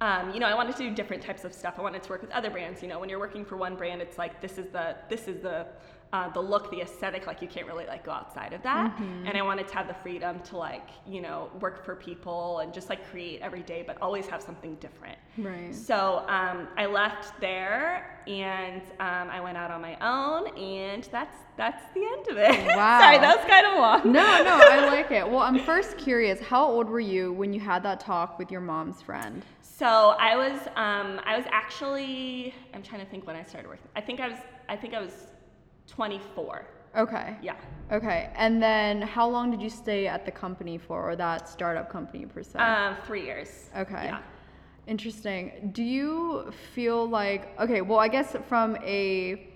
um, 0.00 0.32
you 0.32 0.38
know, 0.38 0.46
I 0.46 0.54
wanted 0.54 0.76
to 0.76 0.88
do 0.88 0.94
different 0.94 1.22
types 1.22 1.44
of 1.44 1.52
stuff. 1.52 1.74
I 1.78 1.82
wanted 1.82 2.02
to 2.04 2.10
work 2.10 2.22
with 2.22 2.30
other 2.30 2.50
brands. 2.50 2.82
You 2.82 2.88
know, 2.88 3.00
when 3.00 3.08
you're 3.08 3.18
working 3.18 3.44
for 3.44 3.56
one 3.56 3.74
brand, 3.74 4.00
it's 4.00 4.16
like 4.16 4.40
this 4.40 4.56
is 4.56 4.66
the 4.68 4.96
this 5.08 5.26
is 5.26 5.42
the 5.42 5.66
uh, 6.12 6.30
the 6.30 6.40
look, 6.40 6.70
the 6.70 6.80
aesthetic. 6.80 7.26
Like 7.26 7.42
you 7.42 7.48
can't 7.48 7.66
really 7.66 7.86
like 7.86 8.04
go 8.04 8.12
outside 8.12 8.52
of 8.52 8.62
that. 8.62 8.92
Mm-hmm. 8.92 9.26
And 9.26 9.36
I 9.36 9.42
wanted 9.42 9.68
to 9.68 9.74
have 9.74 9.88
the 9.88 9.94
freedom 9.94 10.40
to 10.40 10.56
like 10.56 10.88
you 11.06 11.20
know 11.20 11.50
work 11.60 11.84
for 11.84 11.94
people 11.94 12.60
and 12.60 12.72
just 12.72 12.88
like 12.88 13.08
create 13.10 13.40
every 13.42 13.62
day, 13.62 13.84
but 13.86 14.00
always 14.00 14.26
have 14.26 14.42
something 14.42 14.76
different. 14.76 15.18
Right. 15.36 15.74
So 15.74 16.24
um, 16.28 16.68
I 16.76 16.86
left 16.86 17.38
there 17.40 18.22
and 18.26 18.82
um, 19.00 19.30
I 19.30 19.40
went 19.40 19.56
out 19.56 19.70
on 19.70 19.82
my 19.82 19.96
own, 20.00 20.56
and 20.56 21.04
that's 21.12 21.36
that's 21.56 21.84
the 21.92 22.00
end 22.00 22.28
of 22.28 22.36
it. 22.38 22.66
Wow. 22.78 23.00
Sorry, 23.00 23.18
that 23.18 23.36
was 23.36 23.46
kind 23.46 23.66
of 23.66 23.74
long. 23.78 24.12
No, 24.12 24.44
no, 24.44 24.60
I 24.62 24.86
like 24.92 25.10
it. 25.10 25.28
Well, 25.28 25.40
I'm 25.40 25.58
first 25.58 25.98
curious. 25.98 26.38
How 26.40 26.64
old 26.64 26.88
were 26.88 27.00
you 27.00 27.32
when 27.32 27.52
you 27.52 27.58
had 27.58 27.82
that 27.82 27.98
talk 27.98 28.38
with 28.38 28.52
your 28.52 28.60
mom's 28.60 29.02
friend? 29.02 29.44
So 29.62 30.14
I 30.18 30.36
was 30.36 30.60
um, 30.76 31.20
I 31.24 31.36
was 31.36 31.44
actually 31.50 32.54
I'm 32.72 32.82
trying 32.82 33.00
to 33.04 33.10
think 33.10 33.26
when 33.26 33.36
I 33.36 33.42
started 33.42 33.68
working. 33.68 33.88
I 33.96 34.00
think 34.00 34.20
I 34.20 34.28
was 34.28 34.38
I 34.68 34.76
think 34.76 34.94
I 34.94 35.00
was 35.00 35.12
24. 35.88 36.66
Okay. 36.96 37.36
Yeah. 37.42 37.54
Okay. 37.92 38.30
And 38.34 38.62
then 38.62 39.02
how 39.02 39.28
long 39.28 39.50
did 39.50 39.60
you 39.60 39.70
stay 39.70 40.06
at 40.06 40.24
the 40.24 40.32
company 40.32 40.78
for, 40.78 41.10
or 41.10 41.16
that 41.16 41.48
startup 41.48 41.90
company 41.90 42.26
per 42.26 42.42
se? 42.42 42.58
Um, 42.58 42.96
three 43.06 43.24
years. 43.24 43.70
Okay. 43.76 44.06
Yeah. 44.06 44.20
Interesting. 44.86 45.70
Do 45.72 45.82
you 45.82 46.50
feel 46.74 47.06
like 47.08 47.58
okay? 47.60 47.82
Well, 47.82 47.98
I 47.98 48.08
guess 48.08 48.34
from 48.48 48.76
a 48.76 49.48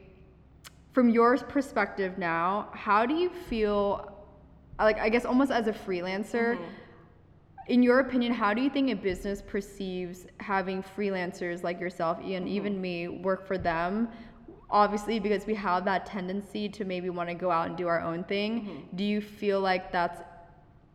from 0.92 1.08
your 1.08 1.38
perspective 1.38 2.18
now, 2.18 2.68
how 2.72 3.06
do 3.06 3.14
you 3.14 3.30
feel? 3.30 4.08
Like 4.78 4.98
I 4.98 5.08
guess 5.08 5.24
almost 5.24 5.50
as 5.50 5.68
a 5.68 5.72
freelancer. 5.72 6.56
Mm-hmm 6.56 6.64
in 7.68 7.82
your 7.82 8.00
opinion, 8.00 8.32
how 8.32 8.52
do 8.52 8.60
you 8.60 8.68
think 8.68 8.90
a 8.90 8.94
business 8.96 9.40
perceives 9.40 10.26
having 10.40 10.82
freelancers 10.82 11.62
like 11.62 11.80
yourself 11.80 12.18
and 12.18 12.26
mm-hmm. 12.26 12.48
even 12.48 12.80
me 12.80 13.08
work 13.08 13.46
for 13.46 13.56
them? 13.56 14.08
Obviously, 14.72 15.18
because 15.20 15.46
we 15.46 15.54
have 15.54 15.84
that 15.84 16.06
tendency 16.06 16.68
to 16.70 16.84
maybe 16.84 17.10
want 17.10 17.28
to 17.28 17.34
go 17.34 17.50
out 17.50 17.68
and 17.68 17.76
do 17.76 17.86
our 17.86 18.00
own 18.00 18.24
thing. 18.24 18.62
Mm-hmm. 18.62 18.96
Do 18.96 19.04
you 19.04 19.20
feel 19.20 19.60
like 19.60 19.92
that's 19.92 20.22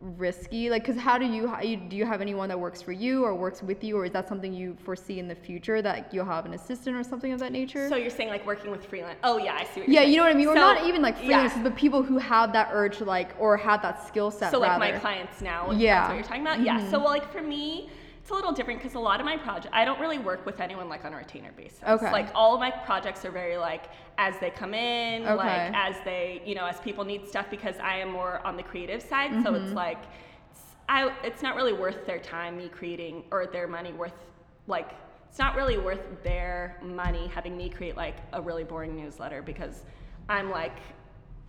risky 0.00 0.70
like 0.70 0.86
because 0.86 1.00
how 1.00 1.18
do 1.18 1.26
you 1.26 1.48
how 1.48 1.60
you, 1.60 1.76
do 1.76 1.96
you 1.96 2.06
have 2.06 2.20
anyone 2.20 2.48
that 2.48 2.58
works 2.58 2.80
for 2.80 2.92
you 2.92 3.24
or 3.24 3.34
works 3.34 3.64
with 3.64 3.82
you 3.82 3.96
or 3.96 4.04
is 4.04 4.12
that 4.12 4.28
something 4.28 4.52
you 4.52 4.76
foresee 4.84 5.18
in 5.18 5.26
the 5.26 5.34
future 5.34 5.82
that 5.82 6.14
you'll 6.14 6.24
have 6.24 6.46
an 6.46 6.54
assistant 6.54 6.96
or 6.96 7.02
something 7.02 7.32
of 7.32 7.40
that 7.40 7.50
nature 7.50 7.88
so 7.88 7.96
you're 7.96 8.08
saying 8.08 8.28
like 8.28 8.46
working 8.46 8.70
with 8.70 8.84
freelance 8.84 9.18
oh 9.24 9.38
yeah 9.38 9.54
i 9.54 9.64
see 9.64 9.82
yeah 9.88 10.00
saying. 10.00 10.12
you 10.12 10.16
know 10.16 10.22
what 10.22 10.30
i 10.30 10.34
mean 10.34 10.46
so, 10.46 10.50
we're 10.50 10.54
not 10.54 10.86
even 10.86 11.02
like 11.02 11.18
freelancers 11.18 11.56
yeah. 11.56 11.62
but 11.64 11.74
people 11.74 12.00
who 12.00 12.16
have 12.16 12.52
that 12.52 12.68
urge 12.70 13.00
like 13.00 13.34
or 13.40 13.56
have 13.56 13.82
that 13.82 14.06
skill 14.06 14.30
set 14.30 14.52
so 14.52 14.62
rather. 14.62 14.78
like 14.78 14.94
my 14.94 15.00
clients 15.00 15.40
now 15.40 15.72
yeah 15.72 16.06
what 16.06 16.14
you're 16.14 16.22
talking 16.22 16.42
about 16.42 16.58
mm-hmm. 16.58 16.66
yeah 16.66 16.90
so 16.92 17.00
well 17.00 17.08
like 17.08 17.32
for 17.32 17.42
me 17.42 17.90
it's 18.28 18.32
a 18.34 18.34
little 18.34 18.52
different 18.52 18.78
because 18.78 18.94
a 18.94 18.98
lot 18.98 19.20
of 19.20 19.24
my 19.24 19.38
project 19.38 19.72
I 19.72 19.86
don't 19.86 19.98
really 19.98 20.18
work 20.18 20.44
with 20.44 20.60
anyone 20.60 20.90
like 20.90 21.06
on 21.06 21.14
a 21.14 21.16
retainer 21.16 21.50
basis. 21.52 21.80
Okay. 21.88 22.12
Like 22.12 22.28
all 22.34 22.52
of 22.52 22.60
my 22.60 22.70
projects 22.70 23.24
are 23.24 23.30
very 23.30 23.56
like 23.56 23.84
as 24.18 24.34
they 24.38 24.50
come 24.50 24.74
in, 24.74 25.22
okay. 25.22 25.34
like 25.34 25.72
as 25.74 25.96
they 26.04 26.42
you 26.44 26.54
know 26.54 26.66
as 26.66 26.78
people 26.80 27.06
need 27.06 27.26
stuff 27.26 27.46
because 27.50 27.76
I 27.78 27.96
am 27.96 28.10
more 28.10 28.46
on 28.46 28.58
the 28.58 28.62
creative 28.62 29.00
side. 29.00 29.30
Mm-hmm. 29.30 29.44
So 29.44 29.54
it's 29.54 29.64
mm-hmm. 29.68 29.76
like 29.76 30.02
I, 30.90 31.10
it's 31.24 31.40
not 31.40 31.56
really 31.56 31.72
worth 31.72 32.04
their 32.04 32.18
time 32.18 32.58
me 32.58 32.68
creating 32.68 33.24
or 33.30 33.46
their 33.46 33.66
money 33.66 33.94
worth 33.94 34.12
like 34.66 34.90
it's 35.30 35.38
not 35.38 35.56
really 35.56 35.78
worth 35.78 36.22
their 36.22 36.78
money 36.82 37.28
having 37.28 37.56
me 37.56 37.70
create 37.70 37.96
like 37.96 38.16
a 38.34 38.42
really 38.42 38.64
boring 38.64 38.94
newsletter 38.94 39.40
because 39.40 39.84
I'm 40.28 40.50
like 40.50 40.76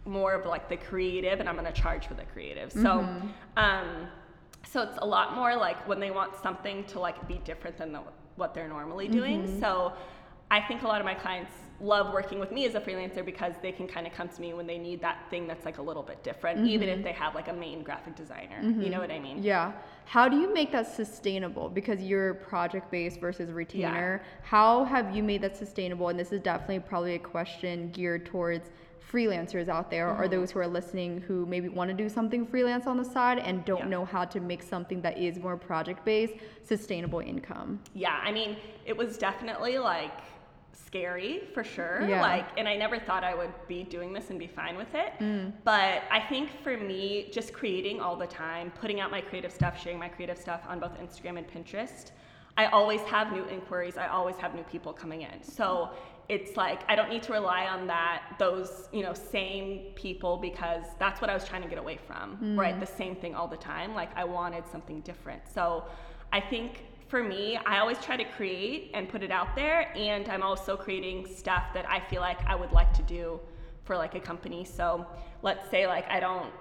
more 0.05 0.33
of 0.33 0.45
like 0.45 0.69
the 0.69 0.77
creative 0.77 1.41
and 1.41 1.49
I'm 1.49 1.57
gonna 1.57 1.73
charge 1.73 2.07
for 2.07 2.13
the 2.13 2.23
creative. 2.23 2.71
So 2.71 2.79
mm-hmm. 2.79 3.27
um 3.57 4.07
so 4.65 4.81
it's 4.81 4.97
a 5.01 5.05
lot 5.05 5.35
more 5.35 5.55
like 5.55 5.87
when 5.87 5.99
they 5.99 6.11
want 6.11 6.35
something 6.35 6.83
to 6.85 6.99
like 6.99 7.27
be 7.27 7.39
different 7.45 7.77
than 7.77 7.91
the, 7.91 8.01
what 8.35 8.53
they're 8.53 8.67
normally 8.67 9.07
doing. 9.07 9.43
Mm-hmm. 9.43 9.59
So 9.59 9.93
I 10.51 10.61
think 10.61 10.83
a 10.83 10.87
lot 10.87 10.99
of 10.99 11.05
my 11.05 11.15
clients 11.15 11.51
love 11.81 12.13
working 12.13 12.39
with 12.39 12.51
me 12.51 12.65
as 12.65 12.75
a 12.75 12.79
freelancer 12.79 13.23
because 13.23 13.53
they 13.61 13.71
can 13.71 13.87
kind 13.87 14.05
of 14.05 14.13
come 14.13 14.27
to 14.27 14.41
me 14.41 14.53
when 14.53 14.67
they 14.67 14.77
need 14.77 15.01
that 15.01 15.19
thing 15.29 15.47
that's 15.47 15.65
like 15.65 15.77
a 15.77 15.81
little 15.81 16.03
bit 16.03 16.23
different, 16.23 16.59
mm-hmm. 16.59 16.67
even 16.67 16.89
if 16.89 17.03
they 17.03 17.13
have 17.13 17.35
like 17.35 17.47
a 17.47 17.53
main 17.53 17.83
graphic 17.83 18.15
designer. 18.15 18.61
Mm-hmm. 18.61 18.81
You 18.81 18.89
know 18.89 18.99
what 18.99 19.11
I 19.11 19.19
mean? 19.19 19.41
Yeah. 19.41 19.71
How 20.05 20.27
do 20.27 20.37
you 20.37 20.53
make 20.53 20.71
that 20.71 20.93
sustainable? 20.93 21.69
Because 21.69 22.01
you're 22.01 22.33
project 22.33 22.91
based 22.91 23.19
versus 23.19 23.51
retainer. 23.51 24.21
Yeah. 24.21 24.29
How 24.43 24.83
have 24.83 25.15
you 25.15 25.23
made 25.23 25.41
that 25.43 25.55
sustainable? 25.55 26.09
And 26.09 26.19
this 26.19 26.31
is 26.31 26.41
definitely 26.41 26.79
probably 26.79 27.15
a 27.15 27.19
question 27.19 27.91
geared 27.91 28.25
towards 28.25 28.69
freelancers 29.11 29.67
out 29.67 29.89
there 29.89 30.07
mm-hmm. 30.07 30.21
or 30.21 30.27
those 30.27 30.51
who 30.51 30.59
are 30.59 30.67
listening 30.67 31.21
who 31.21 31.45
maybe 31.45 31.67
want 31.67 31.89
to 31.89 31.93
do 31.95 32.07
something 32.07 32.45
freelance 32.45 32.87
on 32.87 32.97
the 32.97 33.03
side 33.03 33.39
and 33.39 33.65
don't 33.65 33.79
yeah. 33.79 33.87
know 33.87 34.05
how 34.05 34.23
to 34.25 34.39
make 34.39 34.61
something 34.61 35.01
that 35.01 35.17
is 35.17 35.39
more 35.39 35.57
project 35.57 36.03
based 36.05 36.33
sustainable 36.63 37.19
income. 37.19 37.79
Yeah, 37.93 38.19
I 38.23 38.31
mean, 38.31 38.57
it 38.85 38.95
was 38.95 39.17
definitely 39.17 39.77
like 39.77 40.11
scary 40.89 41.43
for 41.53 41.63
sure. 41.63 42.05
Yeah. 42.07 42.21
Like, 42.21 42.47
and 42.57 42.67
I 42.67 42.75
never 42.75 42.99
thought 42.99 43.23
I 43.23 43.35
would 43.35 43.53
be 43.67 43.83
doing 43.83 44.11
this 44.13 44.29
and 44.29 44.39
be 44.39 44.47
fine 44.47 44.75
with 44.75 44.93
it. 44.95 45.13
Mm. 45.19 45.53
But 45.63 46.03
I 46.11 46.25
think 46.29 46.49
for 46.63 46.77
me, 46.77 47.29
just 47.31 47.53
creating 47.53 47.99
all 48.01 48.15
the 48.15 48.27
time, 48.27 48.71
putting 48.71 48.99
out 48.99 49.11
my 49.11 49.21
creative 49.21 49.51
stuff, 49.51 49.81
sharing 49.81 49.99
my 49.99 50.09
creative 50.09 50.37
stuff 50.37 50.61
on 50.67 50.79
both 50.79 50.97
Instagram 50.99 51.37
and 51.37 51.47
Pinterest, 51.47 52.11
I 52.57 52.65
always 52.67 53.01
have 53.01 53.31
new 53.31 53.45
inquiries. 53.45 53.97
I 53.97 54.07
always 54.07 54.35
have 54.37 54.53
new 54.53 54.63
people 54.63 54.91
coming 54.91 55.21
in. 55.21 55.43
So 55.43 55.91
it's 56.29 56.55
like 56.55 56.81
I 56.87 56.95
don't 56.95 57.09
need 57.09 57.23
to 57.23 57.33
rely 57.33 57.65
on 57.65 57.87
that 57.87 58.35
those 58.37 58.87
you 58.93 59.01
know 59.01 59.13
same 59.13 59.91
people 59.95 60.37
because 60.37 60.85
that's 60.99 61.19
what 61.21 61.29
I 61.29 61.33
was 61.33 61.43
trying 61.43 61.63
to 61.63 61.67
get 61.67 61.79
away 61.79 61.97
from. 61.97 62.37
Mm. 62.37 62.57
Right, 62.57 62.79
the 62.79 62.85
same 62.85 63.15
thing 63.15 63.33
all 63.35 63.47
the 63.47 63.57
time. 63.57 63.95
Like 63.95 64.15
I 64.15 64.23
wanted 64.23 64.63
something 64.71 65.01
different. 65.01 65.41
So 65.51 65.85
I 66.31 66.39
think 66.39 66.85
for 67.07 67.23
me, 67.23 67.57
I 67.57 67.79
always 67.79 67.97
try 67.97 68.15
to 68.15 68.23
create 68.23 68.91
and 68.93 69.09
put 69.09 69.23
it 69.23 69.31
out 69.31 69.55
there, 69.55 69.91
and 69.97 70.29
I'm 70.29 70.43
also 70.43 70.77
creating 70.77 71.25
stuff 71.25 71.63
that 71.73 71.89
I 71.89 71.99
feel 71.99 72.21
like 72.21 72.45
I 72.45 72.55
would 72.55 72.71
like 72.71 72.93
to 72.93 73.01
do 73.01 73.39
for 73.83 73.97
like 73.97 74.13
a 74.13 74.19
company. 74.19 74.63
So 74.63 75.07
let's 75.41 75.67
say 75.71 75.87
like 75.87 76.07
I 76.09 76.19
don't 76.19 76.53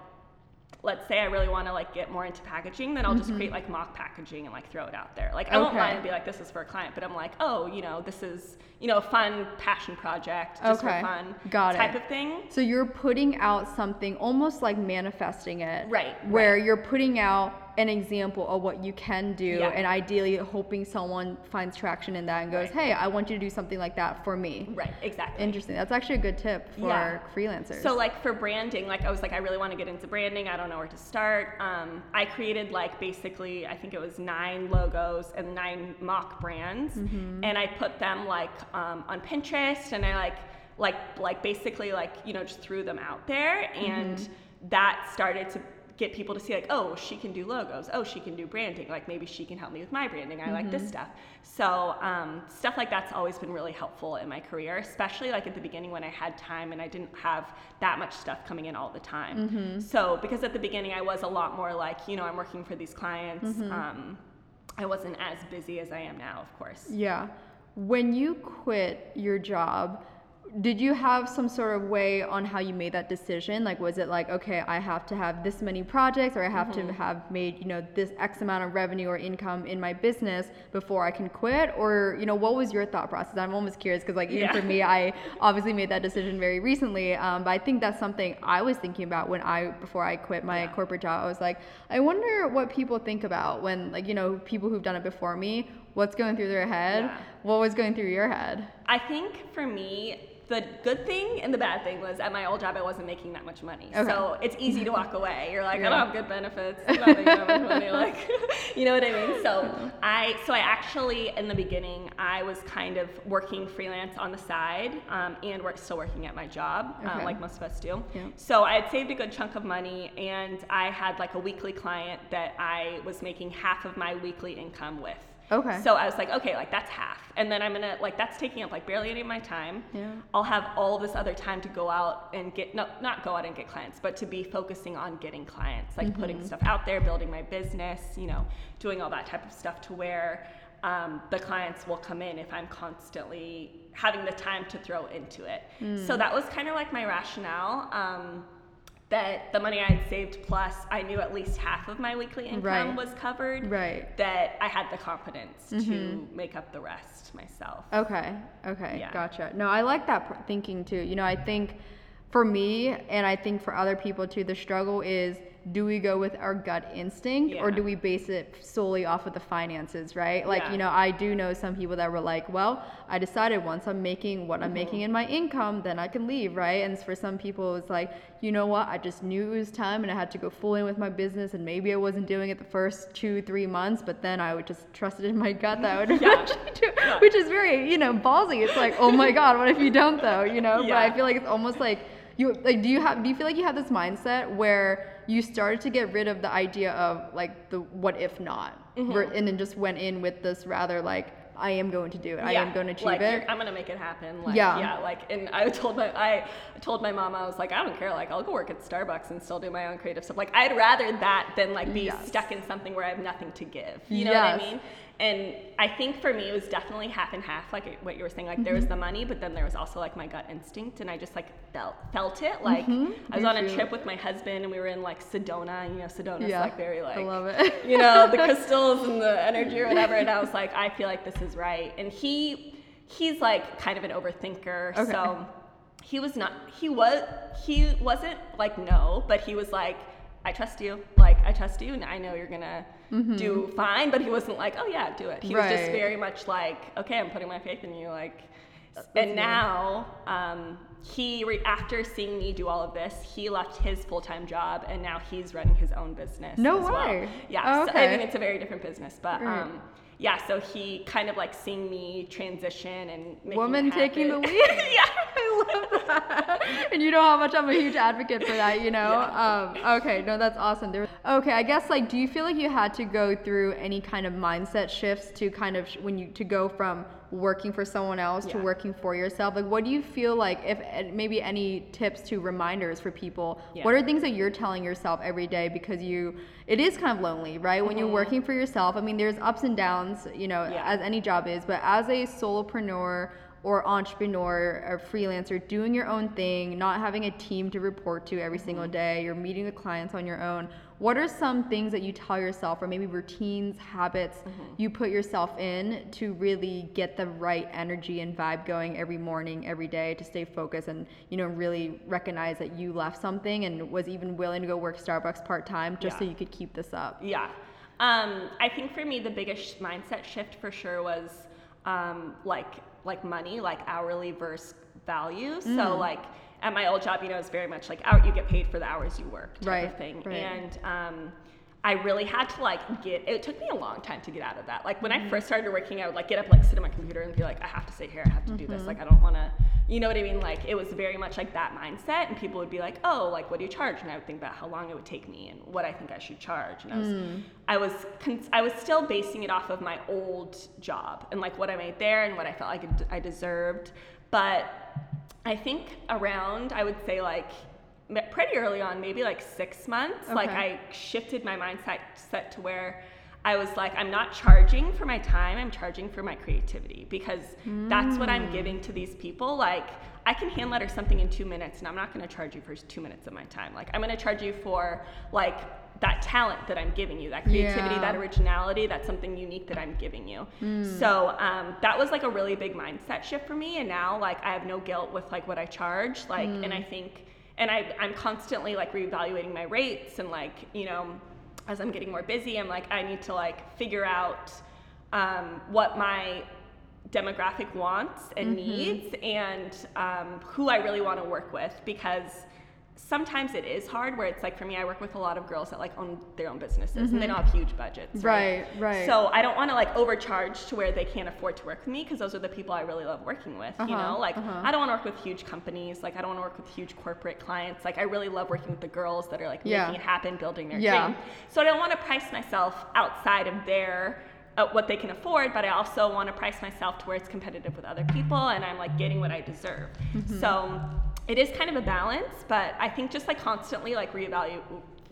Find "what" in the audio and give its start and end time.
18.63-18.83, 82.35-82.55, 92.49-92.71, 97.43-97.61, 108.93-109.03, 174.47-174.61, 178.67-178.89, 189.59-189.69, 197.81-198.21, 214.33-214.55, 218.05-218.17, 279.67-279.85, 283.85-283.95, 300.99-301.17, 340.09-340.19, 343.51-343.59, 345.73-345.85, 351.59-351.71, 352.37-352.47, 368.19-368.29, 385.49-385.59, 395.69-395.99, 424.73-424.89, 429.21-429.31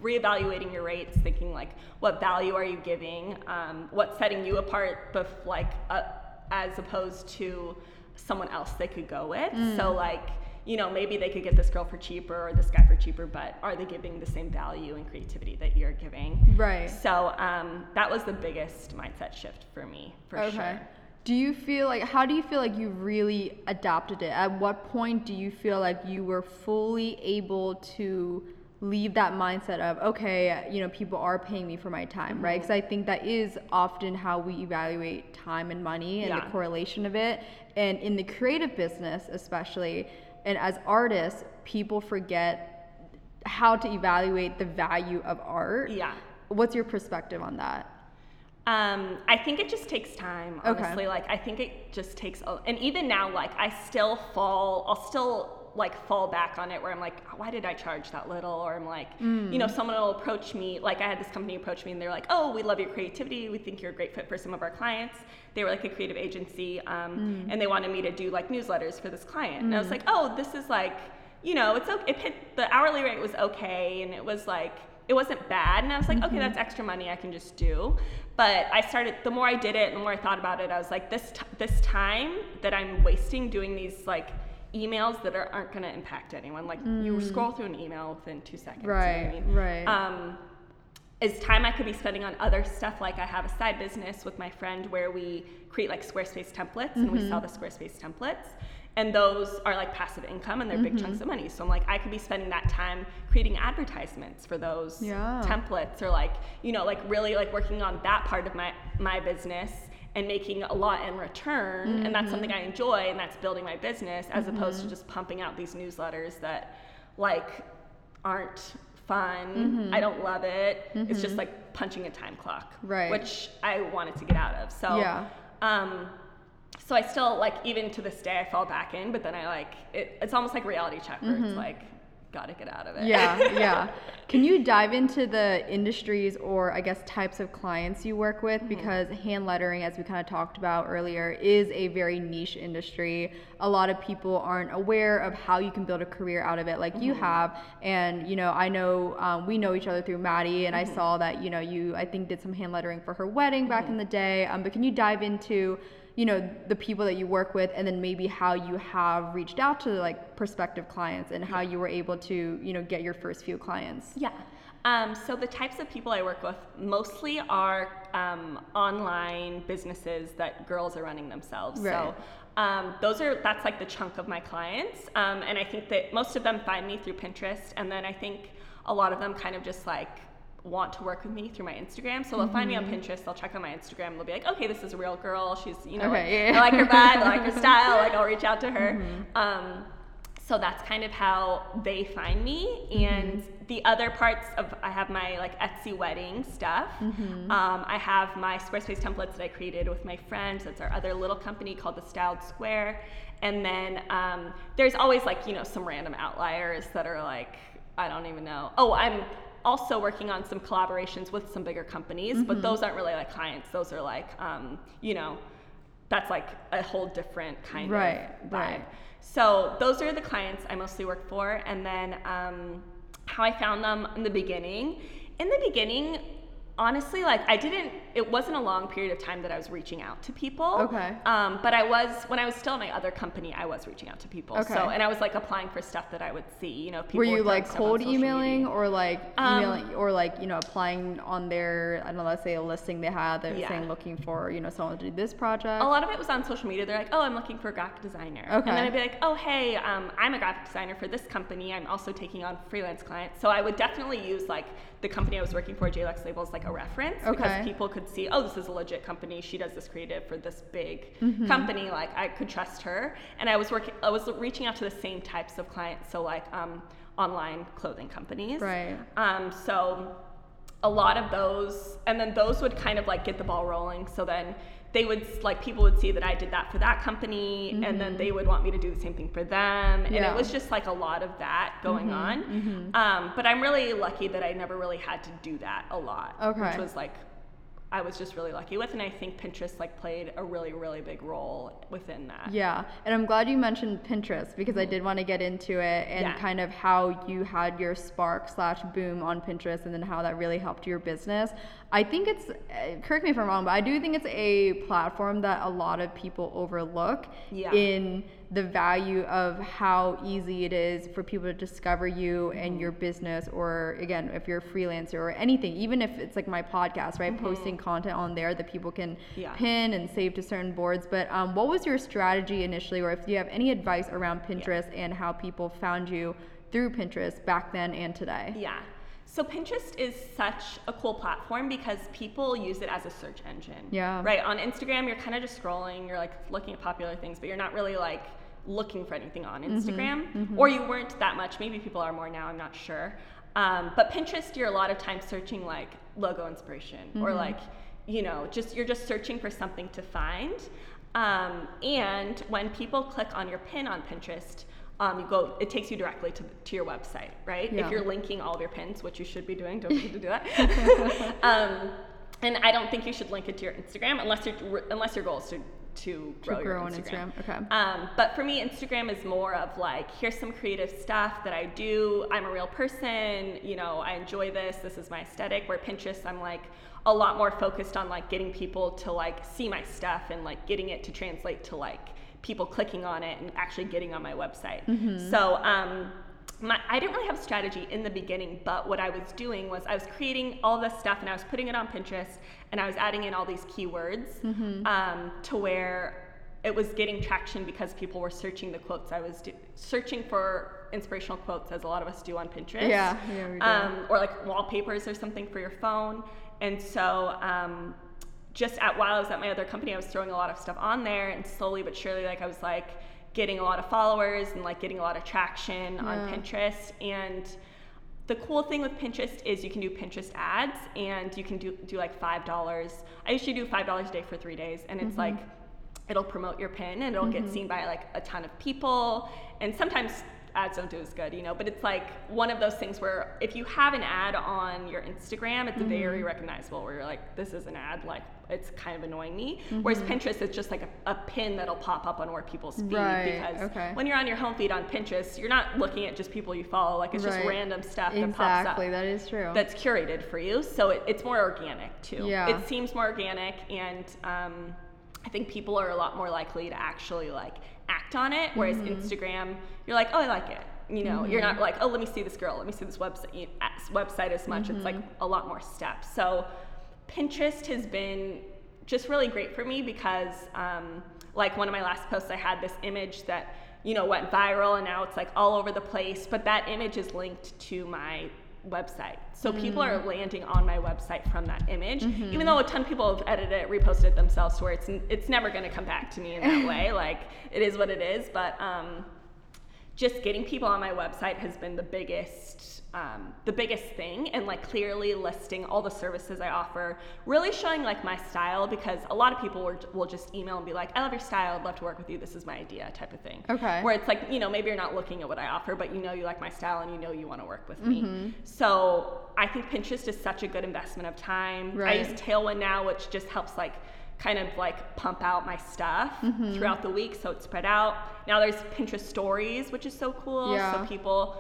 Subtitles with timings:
[0.03, 5.13] reevaluating your rates, thinking like what value are you giving, um, what's setting you apart,
[5.15, 6.03] bef- like uh,
[6.51, 7.77] as opposed to
[8.15, 9.53] someone else they could go with.
[9.77, 10.29] So like
[10.65, 13.27] you know maybe they could get this girl for cheaper or this guy for cheaper,
[13.27, 16.55] but are they giving the same value and creativity that you're giving?
[16.57, 16.91] Right.
[16.91, 20.57] So um, that was the biggest mindset shift for me, for Okay.
[20.57, 20.81] sure.
[21.27, 24.31] Do you feel like how do you feel like you really adopted it?
[24.31, 28.47] At what point do you feel like you were fully able to
[28.81, 32.61] leave that mindset of okay, you know, people are paying me for my time, right?
[32.61, 32.69] Mm-hmm.
[32.69, 36.45] Because I think that is often how we evaluate time and money and Yeah.
[36.45, 37.43] the correlation of it.
[37.75, 40.07] And in the creative business, especially,
[40.45, 43.03] and as artists, people forget
[43.47, 45.91] how to evaluate the value of art.
[45.91, 46.13] Yeah.
[46.47, 47.91] What's your perspective on that?
[48.67, 50.83] Um, I think it just takes time, Okay.
[50.83, 51.07] honestly.
[51.07, 55.05] Like, I think it just takes, a, and even now, like, I still fall, I'll
[55.09, 58.51] still like fall back on it where I'm like, why did I charge that little?
[58.51, 59.09] Or I'm like,
[59.53, 62.11] you know, someone will approach me, like, I had this company approach me and they're
[62.11, 63.51] like, oh, we love your creativity.
[63.51, 65.19] We think you're a great fit for some of our clients.
[65.55, 68.99] They were like a creative agency, um, and they wanted me to do like newsletters
[69.01, 69.65] for this client.
[69.65, 70.99] And I was like, oh, this is like,
[71.43, 72.05] you know, it's okay.
[72.11, 74.75] It hit, the hourly rate was okay, and it was like,
[75.09, 75.85] it wasn't bad.
[75.85, 77.97] And I was like, okay, that's extra money I can just do.
[78.37, 80.71] But I started, the more I did it, and the more I thought about it,
[80.71, 84.29] I was like, this, t- this time that I'm wasting doing these like
[84.75, 86.67] emails that are, aren't going to impact anyone.
[86.67, 88.83] Like you scroll through an email within two seconds.
[88.83, 89.55] you know what I Right, mean?
[89.55, 89.85] right.
[89.87, 90.37] Um,
[91.23, 93.01] is time I could be spending on other stuff.
[93.01, 96.97] Like I have a side business with my friend where we create like Squarespace templates
[96.97, 97.29] and we Mm-hmm.
[97.31, 98.49] sell the Squarespace templates.
[98.97, 101.05] And those are like passive income and they're big Mm-hmm.
[101.05, 101.49] chunks of money.
[101.51, 105.43] So I'm like, I could be spending that time creating advertisements for those Yeah.
[105.45, 106.33] templates or like,
[106.63, 109.71] you know, like really like working on that part of my, my business
[110.15, 112.07] and making a lot in return.
[112.07, 112.71] And that's something I Mm-hmm.
[112.71, 116.79] enjoy and that's building my business as opposed to just pumping out these newsletters that
[117.19, 117.67] like
[118.25, 118.75] aren't
[119.07, 119.47] fun.
[119.55, 119.95] Mm-hmm.
[119.95, 120.91] I don't love it.
[120.95, 123.11] It's just like punching a time clock, Right.
[123.11, 124.73] Which I wanted to get out of.
[124.73, 125.27] So Yeah.
[125.61, 126.09] um,
[126.85, 129.47] so I still like even to this day I fall back in, but then I
[129.47, 131.81] like it, it's almost like reality check where it's like
[132.33, 133.01] gotta get out of it.
[133.01, 133.09] Mm-hmm.
[133.09, 133.91] yeah, yeah.
[134.29, 138.61] Can you dive into the industries or I guess types of clients you work with?
[138.61, 138.69] Mm-hmm.
[138.69, 143.33] Because hand lettering, as we kind of talked about earlier, is a very niche industry.
[143.61, 146.69] A lot of people aren't aware of how you can build a career out of
[146.69, 147.23] it, like you Mm-hmm.
[147.23, 147.57] have.
[147.81, 150.91] And you know, I know um, we know each other through Maddie, and Mm-hmm.
[150.91, 153.67] I saw that you know you I think did some hand lettering for her wedding
[153.67, 154.45] back in the day.
[154.47, 155.79] Um, but can you dive into
[156.17, 159.61] you know the people that you work with and then maybe how you have reached
[159.61, 163.15] out to like prospective clients and how you were able to you know get your
[163.15, 164.33] first few clients yeah
[164.87, 170.69] um, so the types of people I work with mostly are um, online businesses that
[170.69, 171.81] girls are running themselves.
[171.81, 171.93] Right.
[171.93, 172.15] So
[172.57, 176.15] um, those are that's like the chunk of my clients, um, and I think that
[176.15, 178.53] most of them find me through Pinterest, and then I think
[178.87, 180.21] a lot of them kind of just like
[180.67, 182.25] want to work with me through my Instagram.
[182.25, 182.53] So they'll mm-hmm.
[182.53, 182.95] find me on mm-hmm.
[182.95, 185.55] Pinterest, they'll check out my Instagram, they'll be like, okay, this is a real girl.
[185.55, 186.59] She's, you know, okay, yeah.
[186.59, 187.97] I like her vibe, I like her style.
[187.99, 189.01] Like I'll reach out to her.
[189.01, 189.37] Mm-hmm.
[189.37, 189.85] Um,
[190.47, 192.87] so that's kind of how they find me.
[192.93, 193.67] And mm-hmm.
[193.67, 196.89] the other parts of I have my like Etsy wedding stuff.
[197.01, 197.51] Mm-hmm.
[197.51, 200.65] Um, I have my Squarespace templates that I created with my friends.
[200.65, 203.03] That's our other little company called the Styled Square.
[203.43, 207.57] And then um, there's always like you know some random outliers that are like
[207.99, 208.73] I don't even know.
[208.79, 209.23] Oh, I'm
[209.67, 212.45] also working on some collaborations with some bigger companies, mm-hmm.
[212.45, 213.69] but those aren't really like clients.
[213.73, 215.37] Those are like um, you know
[216.09, 218.53] that's like a whole different kind right, of vibe.
[218.53, 218.85] Right.
[219.21, 222.83] So those are the clients I mostly work for, and then um,
[223.27, 225.01] how I found them in the beginning.
[225.41, 226.19] In the beginning,
[226.79, 227.93] honestly, like I didn't.
[228.15, 230.77] It wasn't a long period of time that I was reaching out to people.
[230.81, 231.17] Okay.
[231.25, 234.09] Um, but I was when I was still in my other company, I was reaching
[234.09, 234.57] out to people.
[234.59, 234.75] Okay.
[234.75, 236.69] So and I was like applying for stuff that I would see.
[236.69, 237.19] You know, people.
[237.19, 238.69] Were you like cold emailing media.
[238.69, 242.25] or like um, emailing um, or like you know applying on their I don't know,
[242.25, 243.69] let's say a listing they had that yeah.
[243.69, 245.83] saying looking for you know someone to do this project.
[245.83, 246.87] A lot of it was on social media.
[246.87, 248.47] They're like, oh, I'm looking for a graphic designer.
[248.51, 248.69] Okay.
[248.69, 251.73] And then I'd be like, oh, hey, um, I'm a graphic designer for this company.
[251.73, 253.41] I'm also taking on freelance clients.
[253.41, 254.67] So I would definitely use like
[255.03, 257.31] the company I was working for, JLux Labels, like a reference okay.
[257.37, 259.41] because people could see, oh, this is a legit company.
[259.41, 261.47] She does this creative for this big mm-hmm.
[261.47, 261.91] company.
[261.91, 263.17] Like I could trust her.
[263.39, 266.11] And I was working, I was reaching out to the same types of clients.
[266.11, 266.83] So like um,
[267.17, 268.61] online clothing companies.
[268.61, 268.99] Right.
[269.17, 270.17] Um, so
[270.83, 274.07] a lot of those, and then those would kind of like get the ball rolling.
[274.09, 274.55] So then
[274.93, 277.85] they would like people would see that I did that for that company mm-hmm.
[277.85, 278.19] and then mm-hmm.
[278.19, 280.33] they would want me to do the same thing for them and yeah.
[280.33, 282.15] it was just like a lot of that going mm-hmm.
[282.15, 282.97] on mm-hmm.
[282.97, 286.37] Um, but I'm really lucky that I never really had to do that a lot
[286.43, 286.61] okay.
[286.61, 287.15] which was like
[287.93, 291.01] I was just really lucky with, and I think Pinterest like played a really really
[291.01, 292.51] big role within that.
[292.53, 296.09] Yeah, and I'm glad you mentioned Pinterest because I did want to get into it
[296.09, 296.37] and yeah.
[296.37, 300.37] kind of how you had your spark slash boom on Pinterest, and then how that
[300.37, 301.51] really helped your business.
[301.93, 304.75] I think it's uh, correct me if I'm wrong, but I do think it's a
[304.89, 307.73] platform that a lot of people overlook yeah.
[307.73, 312.81] in the value of how easy it is for people to discover you and mm-hmm.
[312.81, 316.63] your business or again if you're a freelancer or anything even if it's like my
[316.63, 317.45] podcast right mm-hmm.
[317.45, 319.53] posting content on there that people can yeah.
[319.55, 323.27] pin and save to certain boards but um, what was your strategy initially or if
[323.27, 325.05] you have any advice around pinterest yeah.
[325.05, 326.35] and how people found you
[326.71, 328.81] through pinterest back then and today yeah
[329.29, 333.89] so Pinterest is such a cool platform because people use it as a search engine.
[333.91, 334.23] Yeah.
[334.23, 334.41] Right.
[334.41, 336.07] On Instagram, you're kind of just scrolling.
[336.07, 338.23] You're like looking at popular things, but you're not really like
[338.67, 340.59] looking for anything on mm-hmm, Instagram, mm-hmm, mm-hmm.
[340.59, 341.61] or you weren't that much.
[341.61, 342.47] Maybe people are more now.
[342.47, 343.19] I'm not sure.
[343.57, 347.37] Um, but Pinterest, you're a lot of times searching like logo inspiration or mm-hmm.
[347.37, 347.59] like
[348.07, 350.55] you know just you're just searching for something to find.
[351.15, 354.65] Um, and when people click on your pin on Pinterest,
[355.01, 357.85] um, you go it takes you directly to, to your website right yeah.
[357.85, 360.19] if you're linking all of your pins which you should be doing don't forget to
[360.19, 361.91] do that um,
[362.43, 365.25] and i don't think you should link it to your instagram unless your unless your
[365.25, 365.61] goal is to
[365.97, 367.33] to grow, to grow your Instagram.
[367.33, 367.41] Instagram.
[367.41, 367.75] Okay.
[367.75, 371.67] Um, but for me, Instagram is more of like, here's some creative stuff that I
[371.67, 372.27] do.
[372.31, 373.59] I'm a real person.
[373.63, 374.77] You know, I enjoy this.
[374.77, 375.69] This is my aesthetic.
[375.69, 376.65] Where Pinterest, I'm like
[377.07, 380.67] a lot more focused on like getting people to like see my stuff and like
[380.67, 382.09] getting it to translate to like
[382.47, 384.87] people clicking on it and actually getting on my website.
[384.87, 385.31] Mm-hmm.
[385.31, 386.13] So um,
[386.61, 389.69] my, I didn't really have a strategy in the beginning, but what I was doing
[389.69, 392.39] was I was creating all this stuff and I was putting it on Pinterest
[392.71, 394.87] and I was adding in all these keywords mm-hmm.
[394.87, 396.23] um, to where
[396.63, 400.89] it was getting traction because people were searching the quotes I was do- searching for
[400.93, 402.89] inspirational quotes as a lot of us do on Pinterest.
[402.89, 406.23] Yeah, yeah um, or like wallpapers or something for your phone.
[406.61, 407.95] And so um,
[408.57, 410.59] just at while I was at my other company, I was throwing a lot of
[410.59, 412.89] stuff on there, and slowly but surely, like I was like
[413.35, 416.07] getting a lot of followers and like getting a lot of traction yeah.
[416.07, 416.93] on Pinterest.
[417.03, 417.47] And
[418.29, 421.77] the cool thing with Pinterest is you can do Pinterest ads, and you can do
[421.87, 423.05] do like five dollars.
[423.27, 425.21] I usually do five dollars a day for three days, and it's mm-hmm.
[425.21, 425.37] like
[426.09, 427.45] it'll promote your pin and it'll mm-hmm.
[427.45, 429.29] get seen by like a ton of people
[429.61, 430.23] and sometimes
[430.55, 431.55] ads don't do as good, you know.
[431.55, 435.03] But it's like one of those things where if you have an ad on your
[435.03, 435.89] Instagram, it's mm-hmm.
[435.89, 436.83] very recognizable.
[436.83, 439.61] Where you're like, this is an ad, like it's kind of annoying me.
[439.67, 439.83] Mm-hmm.
[439.83, 442.93] Whereas Pinterest, it's just like a, a, pin that'll pop up on where people's feed
[442.93, 443.41] right.
[443.41, 443.91] because okay.
[443.95, 446.65] when you're on your home feed on Pinterest, you're not looking at just people you
[446.65, 446.99] follow.
[446.99, 447.35] Like it's right.
[447.35, 448.21] just random stuff exactly.
[448.21, 448.61] that pops up.
[448.61, 449.51] Exactly, that is true.
[449.53, 452.27] That's curated for you, so it, it's more organic too.
[452.27, 452.49] Yeah.
[452.49, 454.05] It seems more organic and.
[454.25, 454.75] Um,
[455.25, 457.57] I think people are a lot more likely to actually like
[457.89, 458.51] act on it.
[458.55, 458.95] Whereas mm-hmm.
[458.95, 459.57] Instagram,
[459.87, 460.63] you're like, oh, I like it.
[460.89, 461.33] You know, mm-hmm.
[461.33, 463.49] you're not like, oh, let me see this girl, let me see this website
[463.91, 464.65] website as much.
[464.65, 464.77] Mm-hmm.
[464.77, 465.21] It's like mm-hmm.
[465.23, 466.15] a lot more steps.
[466.15, 466.47] So
[467.09, 468.41] Pinterest has been
[468.87, 471.03] just really great for me because, um,
[471.35, 474.77] like one of my last posts, I had this image that you know went viral,
[474.77, 476.27] and now it's like all over the place.
[476.27, 478.31] But that image is linked to my
[478.69, 479.17] website.
[479.33, 479.61] So mm.
[479.61, 480.07] people are mm.
[480.07, 482.33] landing on my website from that image, mm-hmm.
[482.33, 484.89] even though a ton of people have edited it, reposted it themselves, to where it's
[485.09, 486.93] it's never going to come back to me in that way.
[486.93, 488.29] Like it is what it is.
[488.33, 489.05] But um,
[489.97, 494.47] just getting people on my website has been the biggest um, the biggest thing and
[494.47, 499.15] like clearly listing all the services I offer, really showing like my style because a
[499.15, 501.65] lot of people will, will just email and be like, I love your style, I'd
[501.65, 503.45] love to work with you, this is my idea type of thing.
[503.51, 503.83] Okay.
[503.83, 506.01] Where it's like, you know, maybe you're not looking at what I offer, but you
[506.01, 508.25] know you like my style and you know you want to work with mm-hmm.
[508.25, 508.35] me.
[508.45, 511.77] So I think Pinterest is such a good investment of time.
[511.77, 512.01] Right.
[512.03, 513.75] I use Tailwind now, which just helps like
[514.19, 516.55] kind of like pump out my stuff mm-hmm.
[516.55, 517.97] throughout the week so it's spread out.
[518.27, 520.55] Now there's Pinterest stories, which is so cool.
[520.55, 520.73] Yeah.
[520.73, 521.37] So people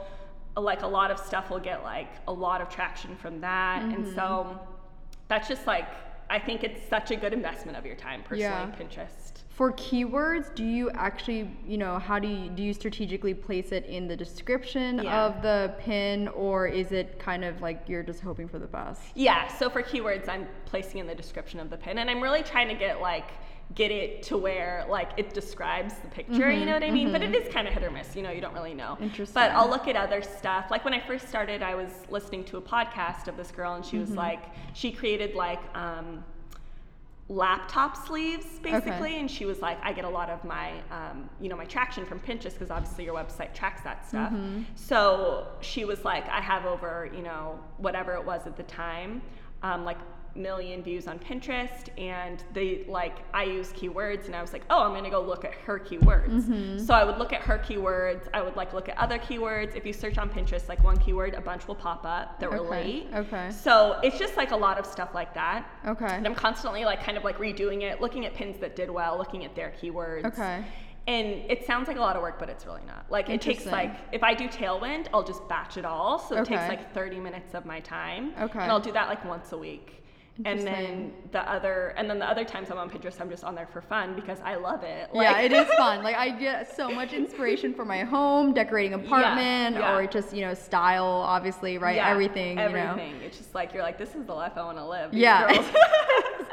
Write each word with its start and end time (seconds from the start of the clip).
like 0.56 0.82
a 0.82 0.86
lot 0.86 1.10
of 1.10 1.18
stuff 1.18 1.50
will 1.50 1.58
get 1.58 1.82
like 1.82 2.08
a 2.28 2.32
lot 2.32 2.60
of 2.60 2.68
traction 2.68 3.16
from 3.16 3.40
that. 3.40 3.82
Mm-hmm. 3.82 3.94
And 3.94 4.14
so 4.14 4.60
that's 5.28 5.48
just 5.48 5.66
like 5.66 5.88
I 6.28 6.38
think 6.38 6.64
it's 6.64 6.86
such 6.88 7.10
a 7.10 7.16
good 7.16 7.32
investment 7.32 7.78
of 7.78 7.86
your 7.86 7.96
time 7.96 8.22
personally, 8.22 8.40
yeah. 8.40 8.70
Pinterest. 8.78 9.25
For 9.56 9.72
keywords, 9.72 10.54
do 10.54 10.66
you 10.66 10.90
actually, 10.90 11.50
you 11.66 11.78
know, 11.78 11.98
how 11.98 12.18
do 12.18 12.28
you 12.28 12.50
do 12.50 12.62
you 12.62 12.74
strategically 12.74 13.32
place 13.32 13.72
it 13.72 13.86
in 13.86 14.06
the 14.06 14.14
description 14.14 15.00
yeah. 15.02 15.24
of 15.24 15.40
the 15.40 15.74
pin 15.78 16.28
or 16.28 16.66
is 16.66 16.92
it 16.92 17.18
kind 17.18 17.42
of 17.42 17.62
like 17.62 17.84
you're 17.86 18.02
just 18.02 18.20
hoping 18.20 18.48
for 18.48 18.58
the 18.58 18.66
best? 18.66 19.00
Yeah, 19.14 19.48
so 19.48 19.70
for 19.70 19.82
keywords 19.82 20.28
I'm 20.28 20.46
placing 20.66 21.00
in 21.00 21.06
the 21.06 21.14
description 21.14 21.58
of 21.58 21.70
the 21.70 21.78
pin 21.78 21.96
and 21.96 22.10
I'm 22.10 22.20
really 22.20 22.42
trying 22.42 22.68
to 22.68 22.74
get 22.74 23.00
like 23.00 23.30
get 23.74 23.90
it 23.90 24.22
to 24.24 24.36
where 24.36 24.84
like 24.90 25.12
it 25.16 25.32
describes 25.32 25.94
the 26.00 26.08
picture, 26.08 26.34
mm-hmm, 26.34 26.60
you 26.60 26.66
know 26.66 26.74
what 26.74 26.82
I 26.82 26.90
mean? 26.90 27.04
Mm-hmm. 27.04 27.12
But 27.12 27.22
it 27.22 27.32
mm-hmm. 27.32 27.50
kind 27.50 27.66
of 27.66 27.72
hit 27.72 27.82
or 27.82 27.90
miss, 27.90 28.14
you 28.14 28.22
know, 28.22 28.32
you 28.32 28.42
don't 28.42 28.52
really 28.52 28.74
know. 28.74 28.98
Interesting. 29.00 29.32
But 29.32 29.52
I'll 29.52 29.70
look 29.70 29.88
at 29.88 29.96
other 29.96 30.20
stuff. 30.20 30.66
Like 30.70 30.84
when 30.84 30.92
I 30.92 31.00
first 31.00 31.30
started, 31.30 31.62
I 31.62 31.74
was 31.76 31.88
listening 32.10 32.44
to 32.44 32.58
a 32.58 32.62
podcast 32.62 33.26
of 33.26 33.38
this 33.38 33.52
girl 33.52 33.72
and 33.72 33.82
she 33.82 33.96
was 33.96 34.10
mm-hmm. 34.10 34.18
like, 34.18 34.42
she 34.74 34.92
created 34.92 35.34
like, 35.34 35.62
um, 35.74 36.22
laptop 37.28 37.96
sleeves 38.06 38.46
basically 38.62 39.10
okay. 39.10 39.18
and 39.18 39.28
she 39.28 39.44
was 39.44 39.60
like 39.60 39.78
i 39.82 39.92
get 39.92 40.04
a 40.04 40.08
lot 40.08 40.30
of 40.30 40.44
my 40.44 40.74
um, 40.92 41.28
you 41.40 41.48
know 41.48 41.56
my 41.56 41.64
traction 41.64 42.06
from 42.06 42.20
pinterest 42.20 42.52
because 42.52 42.70
obviously 42.70 43.04
your 43.04 43.14
website 43.14 43.52
tracks 43.52 43.82
that 43.82 44.06
stuff 44.06 44.30
mm-hmm. 44.32 44.62
so 44.76 45.48
she 45.60 45.84
was 45.84 46.04
like 46.04 46.28
i 46.28 46.40
have 46.40 46.64
over 46.66 47.10
you 47.12 47.22
know 47.22 47.58
whatever 47.78 48.14
it 48.14 48.24
was 48.24 48.46
at 48.46 48.56
the 48.56 48.62
time 48.64 49.20
um, 49.64 49.84
like 49.84 49.98
million 50.36 50.82
views 50.82 51.06
on 51.06 51.18
Pinterest 51.18 51.88
and 51.98 52.44
they 52.52 52.84
like 52.88 53.18
I 53.34 53.44
use 53.44 53.72
keywords 53.72 54.26
and 54.26 54.36
I 54.36 54.40
was 54.40 54.52
like, 54.52 54.62
oh, 54.70 54.82
I'm 54.82 54.92
gonna 54.92 55.10
go 55.10 55.20
look 55.20 55.44
at 55.44 55.54
her 55.54 55.78
keywords. 55.78 56.46
Mm-hmm. 56.46 56.78
So 56.84 56.94
I 56.94 57.04
would 57.04 57.18
look 57.18 57.32
at 57.32 57.42
her 57.42 57.58
keywords. 57.58 58.28
I 58.34 58.42
would 58.42 58.56
like 58.56 58.72
look 58.72 58.88
at 58.88 58.96
other 58.98 59.18
keywords. 59.18 59.74
If 59.74 59.86
you 59.86 59.92
search 59.92 60.18
on 60.18 60.30
Pinterest, 60.30 60.68
like 60.68 60.82
one 60.84 60.96
keyword, 60.98 61.34
a 61.34 61.40
bunch 61.40 61.66
will 61.66 61.74
pop 61.74 62.04
up 62.04 62.38
that 62.40 62.48
okay. 62.48 62.56
relate. 62.56 63.06
Okay. 63.14 63.50
So 63.50 63.98
it's 64.02 64.18
just 64.18 64.36
like 64.36 64.50
a 64.50 64.56
lot 64.56 64.78
of 64.78 64.86
stuff 64.86 65.10
like 65.14 65.34
that. 65.34 65.68
Okay. 65.86 66.06
And 66.06 66.26
I'm 66.26 66.34
constantly 66.34 66.84
like 66.84 67.02
kind 67.02 67.16
of 67.16 67.24
like 67.24 67.38
redoing 67.38 67.82
it, 67.82 68.00
looking 68.00 68.26
at 68.26 68.34
pins 68.34 68.58
that 68.60 68.76
did 68.76 68.90
well, 68.90 69.16
looking 69.18 69.44
at 69.44 69.54
their 69.54 69.72
keywords. 69.80 70.24
Okay 70.26 70.64
and 71.06 71.26
it 71.48 71.64
sounds 71.64 71.88
like 71.88 71.96
a 71.96 72.00
lot 72.00 72.16
of 72.16 72.22
work 72.22 72.38
but 72.38 72.48
it's 72.48 72.66
really 72.66 72.82
not 72.86 73.06
like 73.10 73.28
it 73.28 73.40
takes 73.40 73.64
like 73.66 73.94
if 74.12 74.22
i 74.22 74.34
do 74.34 74.48
tailwind 74.48 75.06
i'll 75.14 75.22
just 75.22 75.46
batch 75.48 75.76
it 75.76 75.84
all 75.84 76.18
so 76.18 76.36
it 76.36 76.40
okay. 76.40 76.56
takes 76.56 76.68
like 76.68 76.92
30 76.92 77.20
minutes 77.20 77.54
of 77.54 77.64
my 77.64 77.80
time 77.80 78.32
okay 78.40 78.58
and 78.60 78.70
i'll 78.70 78.80
do 78.80 78.92
that 78.92 79.08
like 79.08 79.24
once 79.24 79.52
a 79.52 79.58
week 79.58 80.02
and 80.44 80.60
then 80.60 81.12
the 81.32 81.40
other 81.50 81.94
and 81.96 82.10
then 82.10 82.18
the 82.18 82.28
other 82.28 82.44
times 82.44 82.70
i'm 82.70 82.78
on 82.78 82.90
pinterest 82.90 83.20
i'm 83.20 83.30
just 83.30 83.44
on 83.44 83.54
there 83.54 83.66
for 83.66 83.80
fun 83.80 84.14
because 84.14 84.38
i 84.44 84.54
love 84.54 84.82
it. 84.82 85.08
Like, 85.14 85.24
yeah 85.24 85.40
it 85.40 85.52
is 85.52 85.66
fun. 85.76 86.02
Like 86.02 86.16
i 86.16 86.30
get 86.30 86.74
so 86.76 86.90
much 86.90 87.12
inspiration 87.12 87.72
for 87.72 87.84
my 87.84 88.04
home 88.04 88.52
decorating 88.52 88.94
apartment 88.94 89.76
yeah, 89.76 89.80
yeah. 89.80 89.96
or 89.96 90.06
just 90.06 90.34
you 90.34 90.42
know 90.42 90.54
style 90.54 91.04
obviously 91.06 91.78
right? 91.78 91.96
Yeah, 91.96 92.10
everything 92.10 92.58
everything 92.58 93.14
you 93.14 93.20
know? 93.20 93.26
it's 93.26 93.38
just 93.38 93.54
like 93.54 93.72
you're 93.72 93.82
like 93.82 93.98
this 93.98 94.14
is 94.14 94.24
the 94.26 94.34
life 94.34 94.52
i 94.56 94.62
want 94.62 94.78
to 94.78 94.86
live 94.86 95.14
yeah 95.14 95.50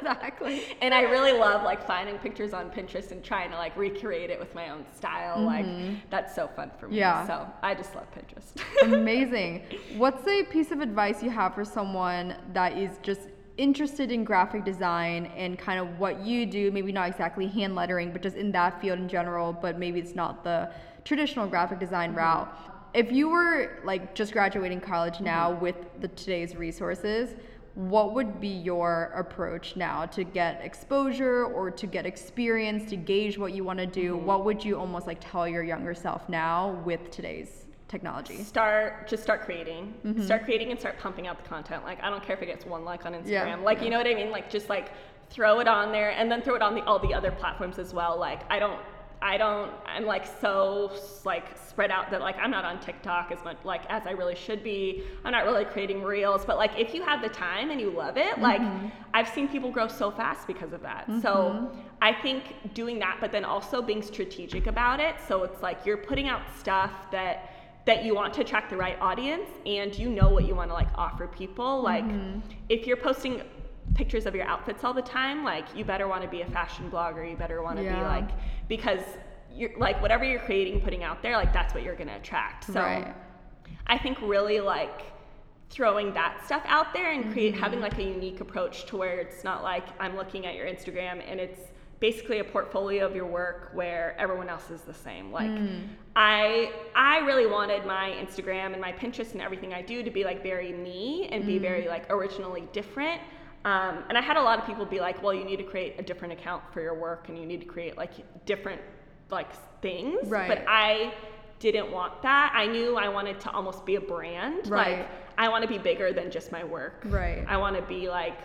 exactly. 0.04 0.64
And 0.82 0.94
i 0.94 1.02
really 1.02 1.32
love 1.32 1.64
like 1.64 1.86
finding 1.86 2.18
pictures 2.18 2.54
on 2.54 2.70
pinterest 2.70 3.12
and 3.12 3.24
trying 3.24 3.52
to 3.52 3.58
like 3.58 3.76
recreate 3.78 4.30
it 4.30 4.40
with 4.40 4.54
my 4.54 4.70
own 4.70 4.86
style. 4.96 5.38
Mm-hmm. 5.38 5.46
like 5.46 6.10
that's 6.10 6.36
so 6.36 6.48
fun 6.56 6.72
for 6.80 6.88
me. 6.88 6.98
Yeah. 6.98 7.26
So 7.28 7.48
i 7.62 7.74
just 7.74 7.96
love 7.96 8.08
pinterest. 8.12 8.62
Amazing. 8.84 9.64
What's 9.98 10.28
a 10.28 10.44
piece 10.44 10.72
of 10.72 10.82
advice 10.82 11.24
you 11.24 11.30
have 11.30 11.56
for 11.56 11.66
someone 11.66 12.36
that 12.54 12.78
is 12.78 12.98
just 13.02 13.30
interested 13.58 14.12
in 14.12 14.24
graphic 14.24 14.66
design 14.66 15.28
and 15.36 15.58
kind 15.60 15.80
of 15.80 16.00
what 16.00 16.26
you 16.26 16.46
do, 16.46 16.72
maybe 16.72 16.92
not 16.92 17.08
exactly 17.10 17.48
hand 17.48 17.76
lettering, 17.76 18.12
but 18.12 18.22
just 18.22 18.36
in 18.36 18.52
that 18.52 18.82
field 18.82 19.00
in 19.00 19.08
general, 19.08 19.54
but 19.54 19.78
maybe 19.78 20.00
it's 20.00 20.16
not 20.16 20.44
the 20.44 20.72
traditional 21.06 21.48
graphic 21.48 21.80
design 21.80 22.10
mm-hmm. 22.10 22.20
route. 22.20 22.58
If 22.94 23.12
you 23.12 23.30
were 23.30 23.80
like 23.84 24.16
just 24.16 24.34
graduating 24.34 24.82
college 24.82 25.20
now 25.20 25.52
mm-hmm. 25.52 25.62
with 25.62 25.76
the 26.00 26.08
today's 26.10 26.56
resources, 26.56 27.36
what 27.76 28.14
would 28.14 28.40
be 28.40 28.48
your 28.48 29.12
approach 29.16 29.76
now 29.76 30.06
to 30.06 30.24
get 30.24 30.62
exposure 30.62 31.46
or 31.46 31.72
to 31.72 31.88
get 31.88 32.06
experience 32.06 32.88
to 32.92 32.96
gauge 32.96 33.38
what 33.38 33.54
you 33.54 33.64
want 33.64 33.80
to 33.80 33.88
do? 33.88 34.16
Mm-hmm. 34.16 34.26
What 34.26 34.46
would 34.46 34.64
you 34.64 34.78
almost 34.78 35.08
like 35.08 35.18
tell 35.20 35.48
your 35.48 35.64
younger 35.64 35.94
self 35.94 36.28
now 36.30 36.82
with 36.86 37.12
today's 37.12 37.63
technology? 37.94 38.44
Start 38.44 39.08
just 39.08 39.22
start 39.24 39.42
creating. 39.42 39.94
Mm-hmm. 40.04 40.24
Start 40.24 40.44
creating 40.46 40.72
and 40.72 40.80
start 40.80 40.98
pumping 40.98 41.28
out 41.28 41.38
the 41.42 41.48
content. 41.48 41.84
Like 41.84 42.02
I 42.04 42.10
don't 42.10 42.24
care 42.24 42.36
if 42.36 42.42
it 42.42 42.48
gets 42.48 42.66
one 42.66 42.84
like 42.84 43.06
on 43.06 43.14
Instagram. 43.14 43.30
Yeah. 43.30 43.56
Like 43.58 43.82
you 43.84 43.90
know 43.92 44.00
what 44.00 44.08
I 44.08 44.16
mean? 44.16 44.32
Like 44.32 44.50
just 44.50 44.68
like 44.68 44.92
throw 45.30 45.60
it 45.60 45.68
on 45.68 45.92
there 45.92 46.12
and 46.12 46.30
then 46.32 46.42
throw 46.42 46.56
it 46.56 46.62
on 46.62 46.74
the 46.76 46.82
all 46.84 47.00
the 47.00 47.14
other 47.14 47.32
platforms 47.32 47.78
as 47.78 47.94
well. 47.94 48.18
Like 48.18 48.42
I 48.52 48.58
don't 48.60 48.80
I 49.22 49.38
don't 49.38 49.72
I'm 49.86 50.06
like 50.06 50.26
so 50.42 50.92
like 51.24 51.46
spread 51.70 51.92
out 51.92 52.12
that 52.12 52.20
like 52.20 52.36
I'm 52.38 52.52
not 52.52 52.66
on 52.66 52.80
TikTok 52.80 53.32
as 53.32 53.42
much 53.44 53.58
like 53.64 53.84
as 53.90 54.08
I 54.08 54.12
really 54.12 54.36
should 54.36 54.64
be. 54.64 55.04
I'm 55.24 55.32
not 55.32 55.46
really 55.46 55.64
creating 55.64 56.02
reels, 56.02 56.44
but 56.46 56.58
like 56.58 56.72
if 56.78 56.94
you 56.96 57.04
have 57.04 57.22
the 57.22 57.30
time 57.30 57.70
and 57.70 57.80
you 57.80 57.92
love 57.92 58.18
it, 58.18 58.40
like 58.40 58.60
mm-hmm. 58.60 58.88
I've 59.14 59.30
seen 59.30 59.48
people 59.48 59.72
grow 59.72 59.88
so 59.88 60.10
fast 60.10 60.48
because 60.48 60.74
of 60.74 60.82
that. 60.82 61.04
Mm-hmm. 61.08 61.22
So 61.22 61.72
I 62.02 62.12
think 62.12 62.74
doing 62.74 62.98
that 63.00 63.18
but 63.22 63.32
then 63.32 63.46
also 63.46 63.82
being 63.82 64.02
strategic 64.02 64.66
about 64.68 65.00
it. 65.00 65.16
So 65.28 65.44
it's 65.44 65.62
like 65.62 65.86
you're 65.86 66.04
putting 66.12 66.28
out 66.28 66.42
stuff 66.60 66.92
that 67.12 67.53
that 67.86 68.06
you 68.06 68.16
want 68.16 68.34
to 68.34 68.42
attract 68.42 68.70
the 68.70 68.78
right 68.78 68.98
audience 69.02 69.50
and 69.66 69.98
you 69.98 70.10
know 70.10 70.30
what 70.30 70.46
you 70.46 70.56
want 70.56 70.70
to 70.70 70.74
like 70.74 70.88
offer 70.96 71.28
people 71.28 71.82
like 71.82 72.06
mm-hmm. 72.06 72.40
if 72.70 72.88
you're 72.88 72.98
posting 72.98 73.42
pictures 73.96 74.26
of 74.26 74.34
your 74.34 74.46
outfits 74.46 74.84
all 74.84 74.94
the 74.94 75.02
time 75.02 75.44
like 75.44 75.66
you 75.76 75.84
better 75.84 76.08
want 76.08 76.22
to 76.22 76.28
be 76.30 76.42
a 76.42 76.50
fashion 76.52 76.90
blogger 76.90 77.30
you 77.30 77.36
better 77.36 77.62
want 77.62 77.78
to 77.78 77.84
yeah. 77.84 78.00
be 78.00 78.02
like 78.02 78.30
because 78.68 79.02
you're 79.54 79.78
like 79.78 80.02
whatever 80.02 80.24
you're 80.24 80.40
creating 80.40 80.80
putting 80.82 81.04
out 81.04 81.22
there 81.22 81.36
like 81.36 81.54
that's 81.54 81.74
what 81.74 81.84
you're 81.84 81.96
going 81.96 82.08
to 82.08 82.16
attract 82.16 82.66
so 82.66 82.82
right. 82.82 83.14
i 83.88 83.98
think 83.98 84.20
really 84.22 84.60
like 84.60 85.02
throwing 85.70 86.14
that 86.14 86.40
stuff 86.46 86.64
out 86.66 86.94
there 86.94 87.12
and 87.12 87.32
create 87.34 87.54
mm-hmm. 87.54 87.64
having 87.64 87.82
like 87.82 87.98
a 87.98 88.04
unique 88.04 88.40
approach 88.40 88.86
to 88.86 88.96
where 88.96 89.20
it's 89.20 89.44
not 89.44 89.62
like 89.62 89.86
i'm 90.00 90.16
looking 90.16 90.46
at 90.46 90.56
your 90.56 90.66
instagram 90.66 91.22
and 91.28 91.40
it's 91.40 91.60
basically 92.04 92.40
a 92.40 92.44
portfolio 92.44 93.06
of 93.06 93.16
your 93.16 93.26
work 93.26 93.70
where 93.72 94.14
everyone 94.20 94.50
else 94.50 94.70
is 94.70 94.82
the 94.82 94.94
same. 94.94 95.32
Like 95.32 95.50
mm. 95.50 95.88
I 96.18 96.70
I 96.94 97.20
really 97.20 97.46
wanted 97.46 97.86
my 97.86 98.10
Instagram 98.22 98.74
and 98.74 98.82
my 98.82 98.92
Pinterest 98.92 99.32
and 99.32 99.42
everything 99.42 99.74
I 99.74 99.82
do 99.82 100.04
to 100.04 100.12
be 100.12 100.26
like 100.26 100.44
very 100.44 100.74
me 100.74 101.30
and 101.32 101.46
mm. 101.46 101.48
be 101.48 101.60
very 101.60 101.88
like 101.88 102.12
originally 102.12 102.68
different. 102.74 103.22
Um, 103.64 104.04
and 104.10 104.18
I 104.18 104.22
had 104.22 104.36
a 104.36 104.42
lot 104.42 104.60
of 104.60 104.66
people 104.66 104.86
be 104.86 105.00
like, 105.00 105.24
well, 105.24 105.34
you 105.34 105.46
need 105.46 105.56
to 105.56 105.64
create 105.64 105.96
a 105.98 106.04
different 106.04 106.34
account 106.34 106.62
for 106.74 106.82
your 106.82 107.00
work 107.00 107.30
and 107.30 107.38
you 107.40 107.46
need 107.46 107.62
to 107.62 107.68
create 107.68 107.96
like 107.96 108.12
different 108.46 108.82
like 109.32 109.52
things. 109.82 110.28
Right. 110.28 110.50
But 110.50 110.66
I 110.68 111.14
didn't 111.60 111.90
want 111.90 112.22
that. 112.24 112.52
I 112.54 112.66
knew 112.66 112.98
I 112.98 113.08
wanted 113.08 113.40
to 113.40 113.52
almost 113.52 113.86
be 113.86 113.96
a 113.96 114.02
brand. 114.02 114.68
Right. 114.68 114.98
Like 114.98 115.08
I 115.38 115.48
want 115.48 115.62
to 115.62 115.70
be 115.70 115.78
bigger 115.78 116.12
than 116.12 116.30
just 116.32 116.52
my 116.52 116.66
work. 116.66 117.04
Right. 117.06 117.46
I 117.48 117.56
want 117.56 117.78
to 117.78 117.82
be 117.84 118.10
like 118.10 118.40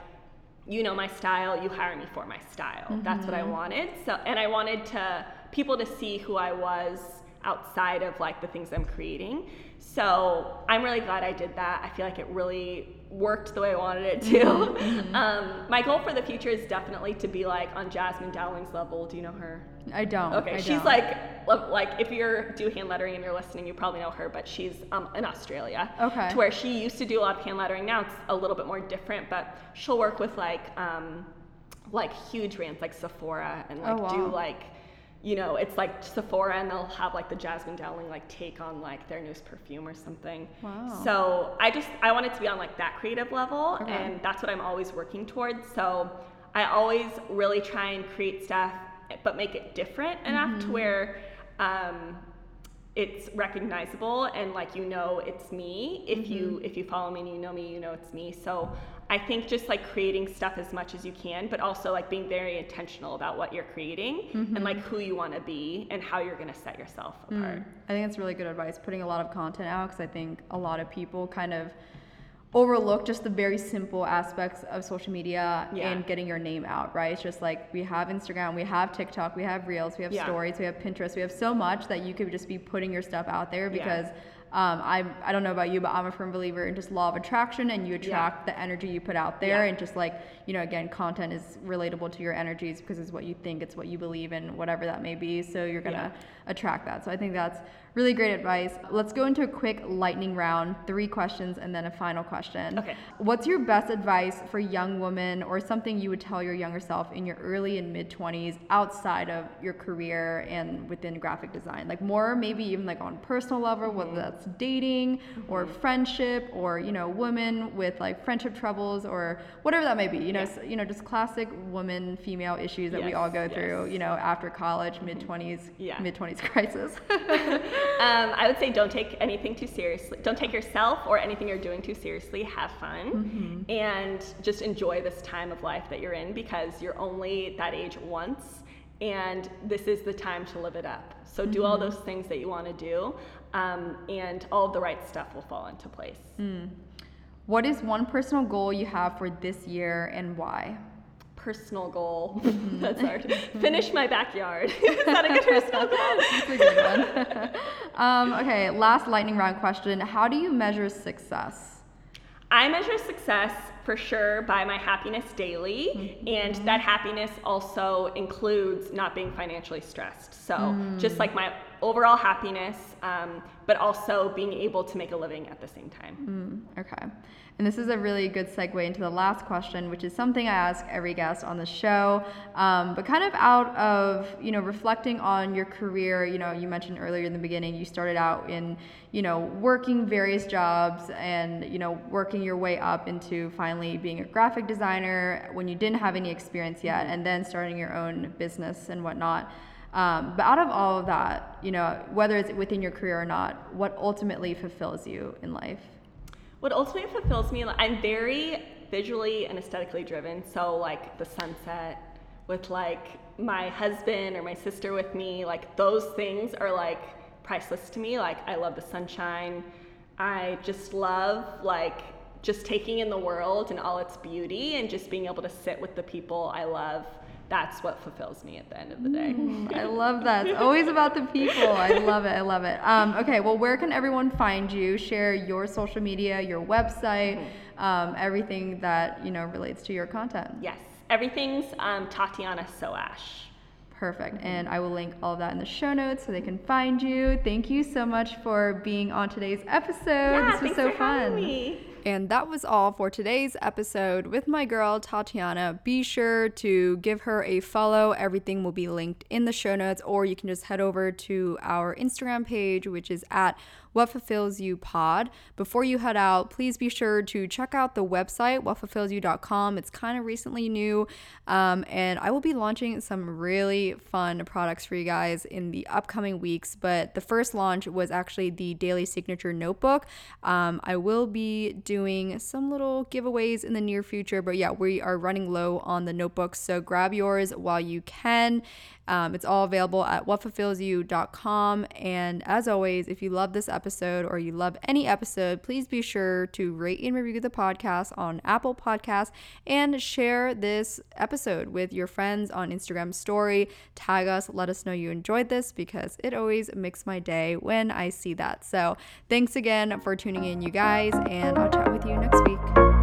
you 0.68 0.82
know 0.82 0.94
my 0.94 1.08
style, 1.08 1.60
you 1.60 1.68
hire 1.68 1.96
me 1.96 2.04
for 2.12 2.26
my 2.26 2.38
style. 2.52 2.84
Mm-hmm. 2.90 3.02
That's 3.02 3.24
what 3.24 3.34
I 3.34 3.40
mm-hmm. 3.40 3.50
wanted. 3.50 3.88
So 4.04 4.12
and 4.26 4.38
I 4.38 4.46
wanted 4.46 4.84
to 4.86 5.26
people 5.50 5.78
to 5.78 5.86
see 5.86 6.18
who 6.18 6.36
I 6.36 6.52
was 6.52 6.98
outside 7.44 8.02
of 8.02 8.18
like 8.20 8.40
the 8.40 8.46
things 8.48 8.72
I'm 8.72 8.84
creating. 8.84 9.48
So 9.78 10.58
I'm 10.68 10.82
really 10.82 11.00
glad 11.00 11.24
I 11.24 11.32
did 11.32 11.56
that. 11.56 11.80
I 11.82 11.88
feel 11.96 12.04
like 12.04 12.18
it 12.18 12.26
really 12.28 12.88
worked 13.10 13.54
the 13.54 13.62
way 13.62 13.72
I 13.72 13.76
wanted 13.76 14.04
it 14.04 14.22
to. 14.22 14.44
Mm-hmm. 14.44 15.14
Um, 15.14 15.64
my 15.68 15.80
goal 15.82 16.00
for 16.00 16.12
the 16.12 16.22
future 16.22 16.50
is 16.50 16.66
definitely 16.66 17.14
to 17.14 17.28
be 17.28 17.46
like 17.46 17.70
on 17.74 17.90
Jasmine 17.90 18.30
Dowling's 18.30 18.72
level. 18.74 19.06
Do 19.06 19.16
you 19.16 19.22
know 19.22 19.32
her? 19.32 19.62
I 19.94 20.04
don't. 20.04 20.32
Okay, 20.34 20.54
I 20.54 20.56
she's 20.58 20.68
don't. 20.68 20.84
like 20.84 21.16
like 21.70 21.98
if 21.98 22.10
you're 22.10 22.50
do 22.52 22.68
hand 22.68 22.88
lettering 22.88 23.14
and 23.14 23.24
you're 23.24 23.32
listening, 23.32 23.66
you 23.66 23.72
probably 23.74 24.00
know 24.00 24.10
her, 24.10 24.28
but 24.28 24.46
she's 24.46 24.74
um, 24.92 25.08
in 25.14 25.24
Australia. 25.24 25.90
Okay. 26.00 26.28
To 26.30 26.36
where 26.36 26.50
she 26.52 26.82
used 26.82 26.98
to 26.98 27.04
do 27.06 27.18
a 27.20 27.22
lot 27.22 27.38
of 27.38 27.44
hand 27.44 27.56
lettering. 27.58 27.86
Now 27.86 28.02
it's 28.02 28.14
a 28.28 28.36
little 28.36 28.56
bit 28.56 28.66
more 28.66 28.80
different, 28.80 29.30
but 29.30 29.56
she'll 29.74 29.98
work 29.98 30.18
with 30.18 30.36
like 30.36 30.60
um, 30.78 31.24
like 31.90 32.12
huge 32.30 32.56
brands 32.56 32.80
like 32.82 32.92
Sephora 32.92 33.64
and 33.70 33.80
like 33.80 33.98
Oh, 33.98 34.02
wow. 34.02 34.08
do 34.10 34.26
like 34.26 34.64
you 35.22 35.34
know 35.34 35.56
it's 35.56 35.76
like 35.76 36.04
Sephora 36.04 36.56
and 36.60 36.70
they'll 36.70 36.84
have 36.86 37.12
like 37.14 37.28
the 37.28 37.34
Jasmine 37.34 37.76
Dowling 37.76 38.08
like 38.08 38.28
take 38.28 38.60
on 38.60 38.80
like 38.80 39.08
their 39.08 39.20
newest 39.20 39.44
perfume 39.46 39.88
or 39.88 39.94
something. 39.94 40.46
Wow. 40.62 41.00
So 41.02 41.56
I 41.60 41.70
just 41.70 41.88
I 42.02 42.12
wanted 42.12 42.34
to 42.34 42.40
be 42.40 42.46
on 42.46 42.58
like 42.58 42.76
that 42.78 42.96
creative 43.00 43.32
level 43.32 43.78
Okay. 43.80 43.90
and 43.92 44.20
that's 44.22 44.42
what 44.42 44.50
I'm 44.50 44.60
always 44.60 44.92
working 44.92 45.24
towards. 45.26 45.66
So 45.74 46.10
I 46.54 46.64
always 46.66 47.06
really 47.30 47.60
try 47.60 47.92
and 47.92 48.06
create 48.10 48.44
stuff 48.44 48.72
but 49.22 49.36
make 49.36 49.54
it 49.54 49.74
different 49.74 50.18
enough 50.26 50.50
Mm-hmm. 50.50 50.60
to 50.60 50.72
where 50.72 51.18
um, 51.58 52.16
it's 52.96 53.28
recognizable 53.34 54.24
and 54.24 54.52
like 54.54 54.74
you 54.74 54.84
know 54.84 55.20
it's 55.24 55.52
me 55.52 56.04
if 56.06 56.18
Mm-hmm. 56.18 56.32
you 56.32 56.60
if 56.64 56.76
you 56.76 56.84
follow 56.84 57.10
me 57.10 57.20
and 57.20 57.28
you 57.28 57.38
know 57.38 57.52
me 57.52 57.66
you 57.72 57.80
know 57.80 57.92
it's 57.92 58.12
me 58.12 58.32
so 58.32 58.70
i 59.10 59.18
think 59.18 59.46
just 59.46 59.68
like 59.68 59.84
creating 59.92 60.26
stuff 60.32 60.54
as 60.56 60.72
much 60.72 60.94
as 60.94 61.04
you 61.04 61.12
can 61.12 61.46
but 61.48 61.60
also 61.60 61.92
like 61.92 62.08
being 62.10 62.28
very 62.28 62.58
intentional 62.58 63.14
about 63.14 63.36
what 63.38 63.52
you're 63.52 63.68
creating 63.74 64.30
Mm-hmm. 64.34 64.56
and 64.56 64.64
like 64.64 64.78
who 64.78 64.98
you 64.98 65.14
want 65.14 65.32
to 65.34 65.40
be 65.42 65.86
and 65.90 66.02
how 66.02 66.18
you're 66.18 66.34
going 66.36 66.52
to 66.52 66.60
set 66.66 66.78
yourself 66.78 67.14
Mm. 67.30 67.38
apart 67.38 67.62
I 67.88 67.92
think 67.92 68.06
that's 68.06 68.18
really 68.18 68.34
good 68.34 68.46
advice, 68.46 68.78
putting 68.78 69.00
a 69.02 69.06
lot 69.06 69.24
of 69.24 69.32
content 69.32 69.66
out 69.68 69.86
because 69.88 70.00
I 70.00 70.06
think 70.06 70.40
a 70.50 70.58
lot 70.58 70.78
of 70.80 70.90
people 70.90 71.26
kind 71.26 71.54
of 71.54 71.70
overlook 72.54 73.04
just 73.04 73.22
the 73.24 73.30
very 73.30 73.58
simple 73.58 74.06
aspects 74.06 74.64
of 74.70 74.82
social 74.84 75.12
media 75.12 75.68
Yeah. 75.72 75.90
and 75.90 76.06
getting 76.06 76.26
your 76.26 76.38
name 76.38 76.64
out, 76.64 76.94
right? 76.94 77.12
It's 77.12 77.22
just 77.22 77.42
like 77.42 77.70
we 77.74 77.82
have 77.82 78.08
Instagram, 78.08 78.54
we 78.54 78.64
have 78.64 78.92
TikTok, 78.92 79.36
we 79.36 79.42
have 79.42 79.68
Reels, 79.68 79.98
we 79.98 80.04
have 80.04 80.12
Yeah. 80.12 80.24
stories, 80.24 80.58
we 80.58 80.64
have 80.64 80.78
Pinterest, 80.78 81.14
we 81.14 81.20
have 81.20 81.32
so 81.32 81.54
much 81.54 81.88
that 81.88 82.02
you 82.04 82.14
could 82.14 82.30
just 82.30 82.48
be 82.48 82.56
putting 82.58 82.90
your 82.92 83.02
stuff 83.02 83.28
out 83.28 83.50
there 83.50 83.64
Yeah. 83.70 83.84
because 83.84 84.06
um, 84.50 84.80
I, 84.82 85.04
I 85.22 85.32
don't 85.32 85.42
know 85.42 85.52
about 85.52 85.68
you, 85.68 85.78
but 85.78 85.90
I'm 85.90 86.06
a 86.06 86.10
firm 86.10 86.32
believer 86.32 86.68
in 86.68 86.74
just 86.74 86.90
law 86.90 87.10
of 87.10 87.16
attraction 87.16 87.70
and 87.70 87.86
you 87.86 87.96
attract 87.96 88.46
the 88.46 88.58
energy 88.58 88.88
you 88.88 88.98
put 88.98 89.14
out 89.14 89.42
there. 89.42 89.62
Yeah. 89.62 89.68
And 89.68 89.78
just 89.78 89.94
like, 89.94 90.22
you 90.46 90.54
know, 90.54 90.62
again, 90.62 90.88
content 90.88 91.34
is 91.34 91.58
relatable 91.66 92.10
to 92.12 92.22
your 92.22 92.32
energies 92.32 92.80
because 92.80 92.98
it's 92.98 93.12
what 93.12 93.24
you 93.24 93.34
think, 93.42 93.62
it's 93.62 93.76
what 93.76 93.88
you 93.88 93.98
believe 93.98 94.32
in, 94.32 94.56
whatever 94.56 94.86
that 94.86 95.02
may 95.02 95.14
be. 95.14 95.42
So 95.42 95.66
you're 95.66 95.82
going 95.82 95.96
to 95.96 96.04
Yeah. 96.04 96.10
Attract 96.48 96.84
that. 96.86 97.04
So 97.04 97.10
I 97.10 97.16
think 97.16 97.32
that's 97.32 97.60
really 97.98 98.12
great 98.12 98.32
advice. 98.32 98.74
Let's 98.92 99.12
go 99.12 99.26
into 99.26 99.42
a 99.42 99.46
quick 99.48 99.82
lightning 99.88 100.34
round, 100.34 100.76
three 100.86 101.08
questions 101.08 101.58
and 101.58 101.74
then 101.74 101.86
a 101.86 101.90
final 101.90 102.22
question. 102.22 102.78
Okay. 102.78 102.94
What's 103.18 103.44
your 103.44 103.58
best 103.58 103.90
advice 103.90 104.40
for 104.52 104.60
young 104.60 105.00
women 105.00 105.42
or 105.42 105.58
something 105.58 105.98
you 105.98 106.10
would 106.10 106.20
tell 106.20 106.40
your 106.40 106.54
younger 106.54 106.78
self 106.78 107.12
in 107.12 107.26
your 107.26 107.36
early 107.36 107.78
and 107.78 107.92
mid 107.92 108.08
20s 108.08 108.56
outside 108.70 109.28
of 109.30 109.46
your 109.60 109.72
career 109.72 110.46
and 110.48 110.88
within 110.88 111.18
graphic 111.18 111.52
design? 111.52 111.88
Like 111.88 112.00
more 112.00 112.36
maybe 112.36 112.62
even 112.64 112.86
like 112.86 113.00
on 113.00 113.16
personal 113.18 113.60
level, 113.60 113.90
whether 113.90 114.10
mm-hmm. 114.10 114.16
that's 114.16 114.46
dating 114.58 115.18
mm-hmm. 115.18 115.52
or 115.52 115.66
friendship 115.66 116.48
or, 116.52 116.78
you 116.78 116.92
know, 116.92 117.08
women 117.08 117.74
with 117.74 117.98
like 117.98 118.24
friendship 118.24 118.54
troubles 118.54 119.06
or 119.06 119.40
whatever 119.62 119.82
that 119.84 119.96
may 119.96 120.06
be, 120.06 120.18
you 120.18 120.32
know, 120.32 120.40
Yeah. 120.40 120.46
s- 120.46 120.58
you 120.64 120.76
know, 120.76 120.84
just 120.84 121.04
classic 121.04 121.48
woman 121.70 122.16
female 122.18 122.54
issues 122.54 122.92
that 122.92 123.02
we 123.02 123.14
all 123.14 123.30
go 123.30 123.48
through, 123.48 123.84
yes. 123.86 123.92
you 123.92 123.98
know, 123.98 124.12
after 124.12 124.50
college, 124.50 124.94
mm-hmm. 124.94 125.06
mid 125.06 125.20
20s, 125.20 125.70
Yeah. 125.78 125.98
mid 126.00 126.14
20s 126.14 126.37
crisis. 126.40 126.92
um, 127.10 128.32
i 128.36 128.44
would 128.46 128.58
say 128.58 128.70
don't 128.70 128.90
take 128.90 129.16
anything 129.20 129.54
too 129.54 129.66
seriously 129.66 130.18
don't 130.22 130.38
take 130.38 130.52
yourself 130.52 130.98
or 131.06 131.18
anything 131.18 131.46
you're 131.48 131.58
doing 131.58 131.80
too 131.82 131.94
seriously 131.94 132.42
have 132.42 132.70
fun 132.72 133.06
Mm-hmm. 133.08 133.70
and 133.70 134.24
just 134.42 134.62
enjoy 134.62 135.00
this 135.00 135.20
time 135.22 135.50
of 135.52 135.62
life 135.62 135.84
that 135.90 136.00
you're 136.00 136.12
in 136.12 136.32
because 136.32 136.80
you're 136.82 136.98
only 136.98 137.54
that 137.58 137.74
age 137.74 137.96
once 137.98 138.60
and 139.00 139.48
this 139.64 139.82
is 139.82 140.02
the 140.02 140.12
time 140.12 140.44
to 140.46 140.58
live 140.58 140.74
it 140.76 140.84
up 140.86 141.14
so 141.24 141.46
do 141.46 141.64
all 141.64 141.78
Mm-hmm. 141.78 141.90
those 141.90 141.98
things 142.04 142.28
that 142.28 142.38
you 142.38 142.48
want 142.48 142.66
to 142.66 142.72
do 142.72 143.14
um, 143.54 143.96
and 144.08 144.46
all 144.52 144.66
of 144.66 144.72
the 144.72 144.80
right 144.80 145.06
stuff 145.08 145.34
will 145.34 145.42
fall 145.42 145.66
into 145.68 145.88
place 145.88 146.18
Mm. 146.38 146.70
what 147.46 147.64
is 147.66 147.82
one 147.82 148.04
personal 148.06 148.44
goal 148.44 148.72
you 148.72 148.86
have 148.86 149.18
for 149.18 149.28
this 149.30 149.66
year 149.66 150.06
and 150.14 150.36
why? 150.36 150.76
Personal 151.44 151.88
goal 151.90 152.40
Mm-hmm. 152.48 152.80
that's 152.80 153.00
hard 153.00 153.22
finish 153.60 153.92
my 153.92 154.06
backyard 154.06 154.70
is 154.90 155.04
that 155.06 155.24
a 155.24 155.28
good 155.34 155.46
personal 155.54 155.86
goal 155.86 156.14
That's 156.32 156.50
a 156.50 156.56
good 156.56 156.76
one. 156.90 157.50
um, 158.04 158.32
okay, 158.40 158.70
last 158.70 159.06
lightning 159.08 159.36
round 159.36 159.56
question. 159.60 159.98
How 160.00 160.26
do 160.28 160.36
you 160.36 160.50
measure 160.52 160.88
success? 160.88 161.56
I 162.50 162.68
measure 162.68 162.96
success 162.98 163.52
for 163.84 163.96
sure 163.96 164.42
by 164.42 164.64
my 164.64 164.78
happiness 164.78 165.24
daily, 165.36 166.18
and 166.26 166.54
that 166.66 166.80
happiness 166.80 167.30
also 167.44 168.06
includes 168.22 168.92
not 168.92 169.14
being 169.14 169.30
financially 169.32 169.80
stressed. 169.82 170.32
So, 170.46 170.74
just 170.98 171.18
like 171.18 171.34
my 171.34 171.52
overall 171.82 172.16
happiness, 172.16 172.76
um, 173.02 173.42
but 173.68 173.76
also 173.76 174.32
being 174.34 174.52
able 174.54 174.82
to 174.82 174.96
make 174.96 175.12
a 175.12 175.16
living 175.16 175.46
at 175.48 175.60
the 175.60 175.68
same 175.68 175.90
time. 175.90 176.66
Okay. 176.78 177.06
And 177.58 177.66
this 177.66 177.76
is 177.76 177.88
a 177.88 177.98
really 177.98 178.28
good 178.28 178.48
segue 178.48 178.82
into 178.82 179.00
the 179.00 179.10
last 179.10 179.44
question, 179.44 179.90
which 179.90 180.04
is 180.04 180.14
something 180.14 180.46
I 180.46 180.52
ask 180.52 180.86
every 180.88 181.12
guest 181.12 181.44
on 181.44 181.58
the 181.58 181.66
show. 181.66 182.24
Um, 182.54 182.94
but 182.94 183.04
kind 183.04 183.22
of 183.22 183.34
out 183.34 183.76
of, 183.76 184.34
you 184.40 184.52
know, 184.52 184.60
reflecting 184.60 185.20
on 185.20 185.54
your 185.54 185.66
career, 185.66 186.24
you 186.24 186.38
know, 186.38 186.52
you 186.52 186.66
mentioned 186.66 186.98
earlier 186.98 187.24
in 187.24 187.32
the 187.34 187.38
beginning, 187.38 187.74
you 187.74 187.84
started 187.84 188.16
out 188.16 188.48
in, 188.48 188.78
you 189.12 189.20
know, 189.20 189.40
working 189.60 190.06
various 190.06 190.46
jobs 190.46 191.10
and, 191.18 191.70
you 191.70 191.78
know, 191.78 192.00
working 192.08 192.42
your 192.42 192.56
way 192.56 192.78
up 192.78 193.06
into 193.06 193.50
finally 193.50 193.98
being 193.98 194.20
a 194.20 194.24
graphic 194.24 194.66
designer 194.66 195.50
when 195.52 195.68
you 195.68 195.74
didn't 195.74 195.98
have 195.98 196.16
any 196.16 196.30
experience 196.30 196.82
yet, 196.82 197.06
and 197.08 197.26
then 197.26 197.44
starting 197.44 197.76
your 197.76 197.94
own 197.94 198.32
business 198.38 198.88
and 198.88 199.04
whatnot. 199.04 199.52
Um, 199.94 200.34
but 200.36 200.42
out 200.42 200.58
of 200.58 200.68
all 200.68 200.98
of 200.98 201.06
that, 201.06 201.58
you 201.62 201.70
know, 201.70 202.04
whether 202.12 202.36
it's 202.36 202.52
within 202.52 202.82
your 202.82 202.90
career 202.90 203.20
or 203.20 203.24
not, 203.24 203.74
what 203.74 203.96
ultimately 203.98 204.54
fulfills 204.54 205.06
you 205.06 205.34
in 205.42 205.52
life? 205.52 205.80
What 206.60 206.72
ultimately 206.72 207.10
fulfills 207.10 207.52
me, 207.52 207.64
I'm 207.64 208.02
very 208.02 208.64
visually 208.90 209.46
and 209.46 209.58
aesthetically 209.58 210.04
driven. 210.04 210.42
So, 210.52 210.76
like 210.76 211.18
the 211.18 211.24
sunset 211.24 212.18
with 212.48 212.70
like 212.70 213.18
my 213.38 213.68
husband 213.68 214.36
or 214.36 214.42
my 214.42 214.54
sister 214.54 214.92
with 214.92 215.14
me, 215.14 215.44
like 215.44 215.76
those 215.76 216.06
things 216.16 216.54
are 216.54 216.72
like 216.72 217.00
priceless 217.42 217.88
to 217.90 217.98
me. 217.98 218.18
Like, 218.18 218.46
I 218.48 218.56
love 218.56 218.74
the 218.74 218.82
sunshine. 218.82 219.64
I 220.18 220.58
just 220.62 220.92
love 220.92 221.64
like 221.64 222.02
just 222.42 222.66
taking 222.66 222.98
in 222.98 223.08
the 223.08 223.18
world 223.18 223.70
and 223.70 223.80
all 223.80 223.98
its 223.98 224.16
beauty 224.16 224.76
and 224.76 224.90
just 224.90 225.10
being 225.10 225.26
able 225.26 225.42
to 225.42 225.48
sit 225.48 225.80
with 225.80 225.94
the 225.94 226.02
people 226.02 226.52
I 226.54 226.64
love. 226.64 227.06
That's 227.48 227.82
what 227.82 228.02
fulfills 228.02 228.44
me 228.44 228.58
at 228.58 228.68
the 228.68 228.78
end 228.78 228.92
of 228.92 229.02
the 229.02 229.08
day. 229.08 229.34
I 229.74 229.84
love 229.84 230.22
that. 230.24 230.46
It's 230.46 230.58
always 230.58 230.86
about 230.86 231.14
the 231.14 231.22
people. 231.22 231.72
I 231.72 231.88
love 231.98 232.26
it. 232.26 232.30
I 232.30 232.42
love 232.42 232.64
it. 232.64 232.78
Um, 232.82 233.14
okay, 233.14 233.40
well, 233.40 233.56
where 233.56 233.76
can 233.78 233.90
everyone 233.90 234.30
find 234.30 234.70
you? 234.70 234.98
Share 234.98 235.34
your 235.34 235.66
social 235.66 236.02
media, 236.02 236.40
your 236.42 236.64
website, 236.64 237.42
um, 237.78 238.14
everything 238.18 238.80
that 238.80 239.24
you 239.24 239.30
know 239.30 239.44
relates 239.44 239.82
to 239.84 239.92
your 239.94 240.06
content. 240.06 240.50
Yes, 240.60 240.78
everything's 241.08 241.64
um, 241.78 242.08
Tatiana 242.10 242.66
Soash. 242.78 243.46
Perfect. 243.98 244.38
And 244.42 244.68
I 244.68 244.78
will 244.78 244.90
link 244.90 245.14
all 245.22 245.32
of 245.32 245.40
that 245.40 245.52
in 245.52 245.58
the 245.58 245.64
show 245.64 245.92
notes 245.92 246.24
so 246.24 246.30
they 246.30 246.40
can 246.40 246.58
find 246.58 247.02
you. 247.02 247.40
Thank 247.42 247.68
you 247.68 247.82
so 247.82 248.06
much 248.06 248.36
for 248.44 248.80
being 248.84 249.10
on 249.10 249.28
today's 249.28 249.60
episode. 249.66 250.04
yeah, 250.06 250.52
this 250.52 250.62
was 250.68 250.76
so 250.76 250.92
fun. 250.92 251.42
And 252.04 252.28
that 252.28 252.48
was 252.48 252.64
all 252.64 252.92
for 252.92 253.10
today's 253.10 253.56
episode 253.60 254.28
with 254.28 254.46
my 254.48 254.64
girl 254.64 255.00
Tatiana. 255.00 255.80
Be 255.84 256.02
sure 256.02 256.48
to 256.50 256.96
give 256.98 257.22
her 257.22 257.42
a 257.44 257.60
follow. 257.60 258.12
Everything 258.12 258.64
will 258.64 258.72
be 258.72 258.88
linked 258.88 259.24
in 259.30 259.44
the 259.44 259.52
show 259.52 259.76
notes, 259.76 260.00
or 260.04 260.24
you 260.24 260.36
can 260.36 260.48
just 260.48 260.64
head 260.64 260.80
over 260.80 261.12
to 261.12 261.58
our 261.60 261.94
Instagram 261.96 262.46
page, 262.46 262.86
which 262.86 263.10
is 263.10 263.24
at 263.30 263.58
What 263.98 264.10
Fulfills 264.10 264.60
You 264.60 264.76
Pod. 264.76 265.28
Before 265.56 265.82
you 265.82 265.98
head 265.98 266.16
out, 266.16 266.50
please 266.50 266.76
be 266.76 266.88
sure 266.88 267.20
to 267.20 267.48
check 267.48 267.74
out 267.74 267.96
the 267.96 268.04
website, 268.04 268.62
whatfulfillsyou.com. 268.62 269.76
It's 269.76 269.90
kind 269.90 270.16
of 270.16 270.24
recently 270.24 270.68
new, 270.68 271.08
um, 271.48 271.84
and 271.88 272.20
I 272.20 272.30
will 272.30 272.40
be 272.40 272.54
launching 272.54 273.00
some 273.00 273.38
really 273.40 273.94
fun 273.94 274.44
products 274.44 274.84
for 274.84 274.94
you 274.94 275.02
guys 275.02 275.46
in 275.46 275.72
the 275.72 275.84
upcoming 275.88 276.38
weeks. 276.38 276.76
But 276.76 277.16
the 277.16 277.20
first 277.20 277.54
launch 277.54 277.88
was 277.88 278.12
actually 278.12 278.50
the 278.50 278.74
Daily 278.74 279.04
Signature 279.04 279.52
Notebook. 279.52 280.06
Um, 280.44 280.80
I 280.84 280.94
will 280.94 281.26
be 281.26 281.72
doing 281.72 282.38
some 282.38 282.70
little 282.70 283.06
giveaways 283.06 283.64
in 283.64 283.72
the 283.72 283.80
near 283.80 284.04
future, 284.04 284.42
but 284.42 284.56
yeah, 284.56 284.70
we 284.70 285.00
are 285.00 285.18
running 285.18 285.50
low 285.50 285.80
on 285.80 286.04
the 286.04 286.12
notebooks, 286.12 286.60
so 286.60 286.80
grab 286.80 287.12
yours 287.12 287.50
while 287.50 287.80
you 287.80 288.02
can. 288.02 288.62
Um, 289.08 289.34
it's 289.34 289.44
all 289.44 289.64
available 289.64 290.04
at 290.04 290.26
whatfulfillsyou.com. 290.26 291.86
And 291.96 292.42
as 292.46 292.68
always, 292.68 293.08
if 293.08 293.22
you 293.22 293.30
love 293.30 293.52
this 293.52 293.68
episode, 293.68 294.26
or 294.26 294.38
you 294.38 294.52
love 294.52 294.76
any 294.86 295.06
episode, 295.06 295.62
please 295.62 295.88
be 295.88 296.02
sure 296.02 296.46
to 296.48 296.72
rate 296.74 297.00
and 297.00 297.14
review 297.14 297.40
the 297.40 297.50
podcast 297.50 298.12
on 298.16 298.40
Apple 298.44 298.74
Podcasts 298.74 299.30
and 299.66 300.00
share 300.00 300.54
this 300.54 301.00
episode 301.16 301.68
with 301.68 301.92
your 301.92 302.06
friends 302.06 302.50
on 302.50 302.70
Instagram 302.70 303.14
story. 303.14 303.68
Tag 303.94 304.28
us, 304.28 304.50
let 304.52 304.68
us 304.68 304.84
know 304.84 304.92
you 304.92 305.10
enjoyed 305.10 305.48
this 305.48 305.72
because 305.72 306.16
it 306.22 306.34
always 306.34 306.70
makes 306.74 307.06
my 307.06 307.18
day 307.18 307.56
when 307.56 307.90
I 307.90 308.10
see 308.10 308.34
that. 308.34 308.64
So, 308.64 308.96
thanks 309.28 309.56
again 309.56 310.00
for 310.00 310.14
tuning 310.14 310.44
in, 310.44 310.62
you 310.62 310.70
guys, 310.70 311.14
and 311.30 311.58
I'll 311.58 311.70
chat 311.70 311.92
with 311.92 312.04
you 312.04 312.16
next 312.16 312.40
week. 312.46 312.97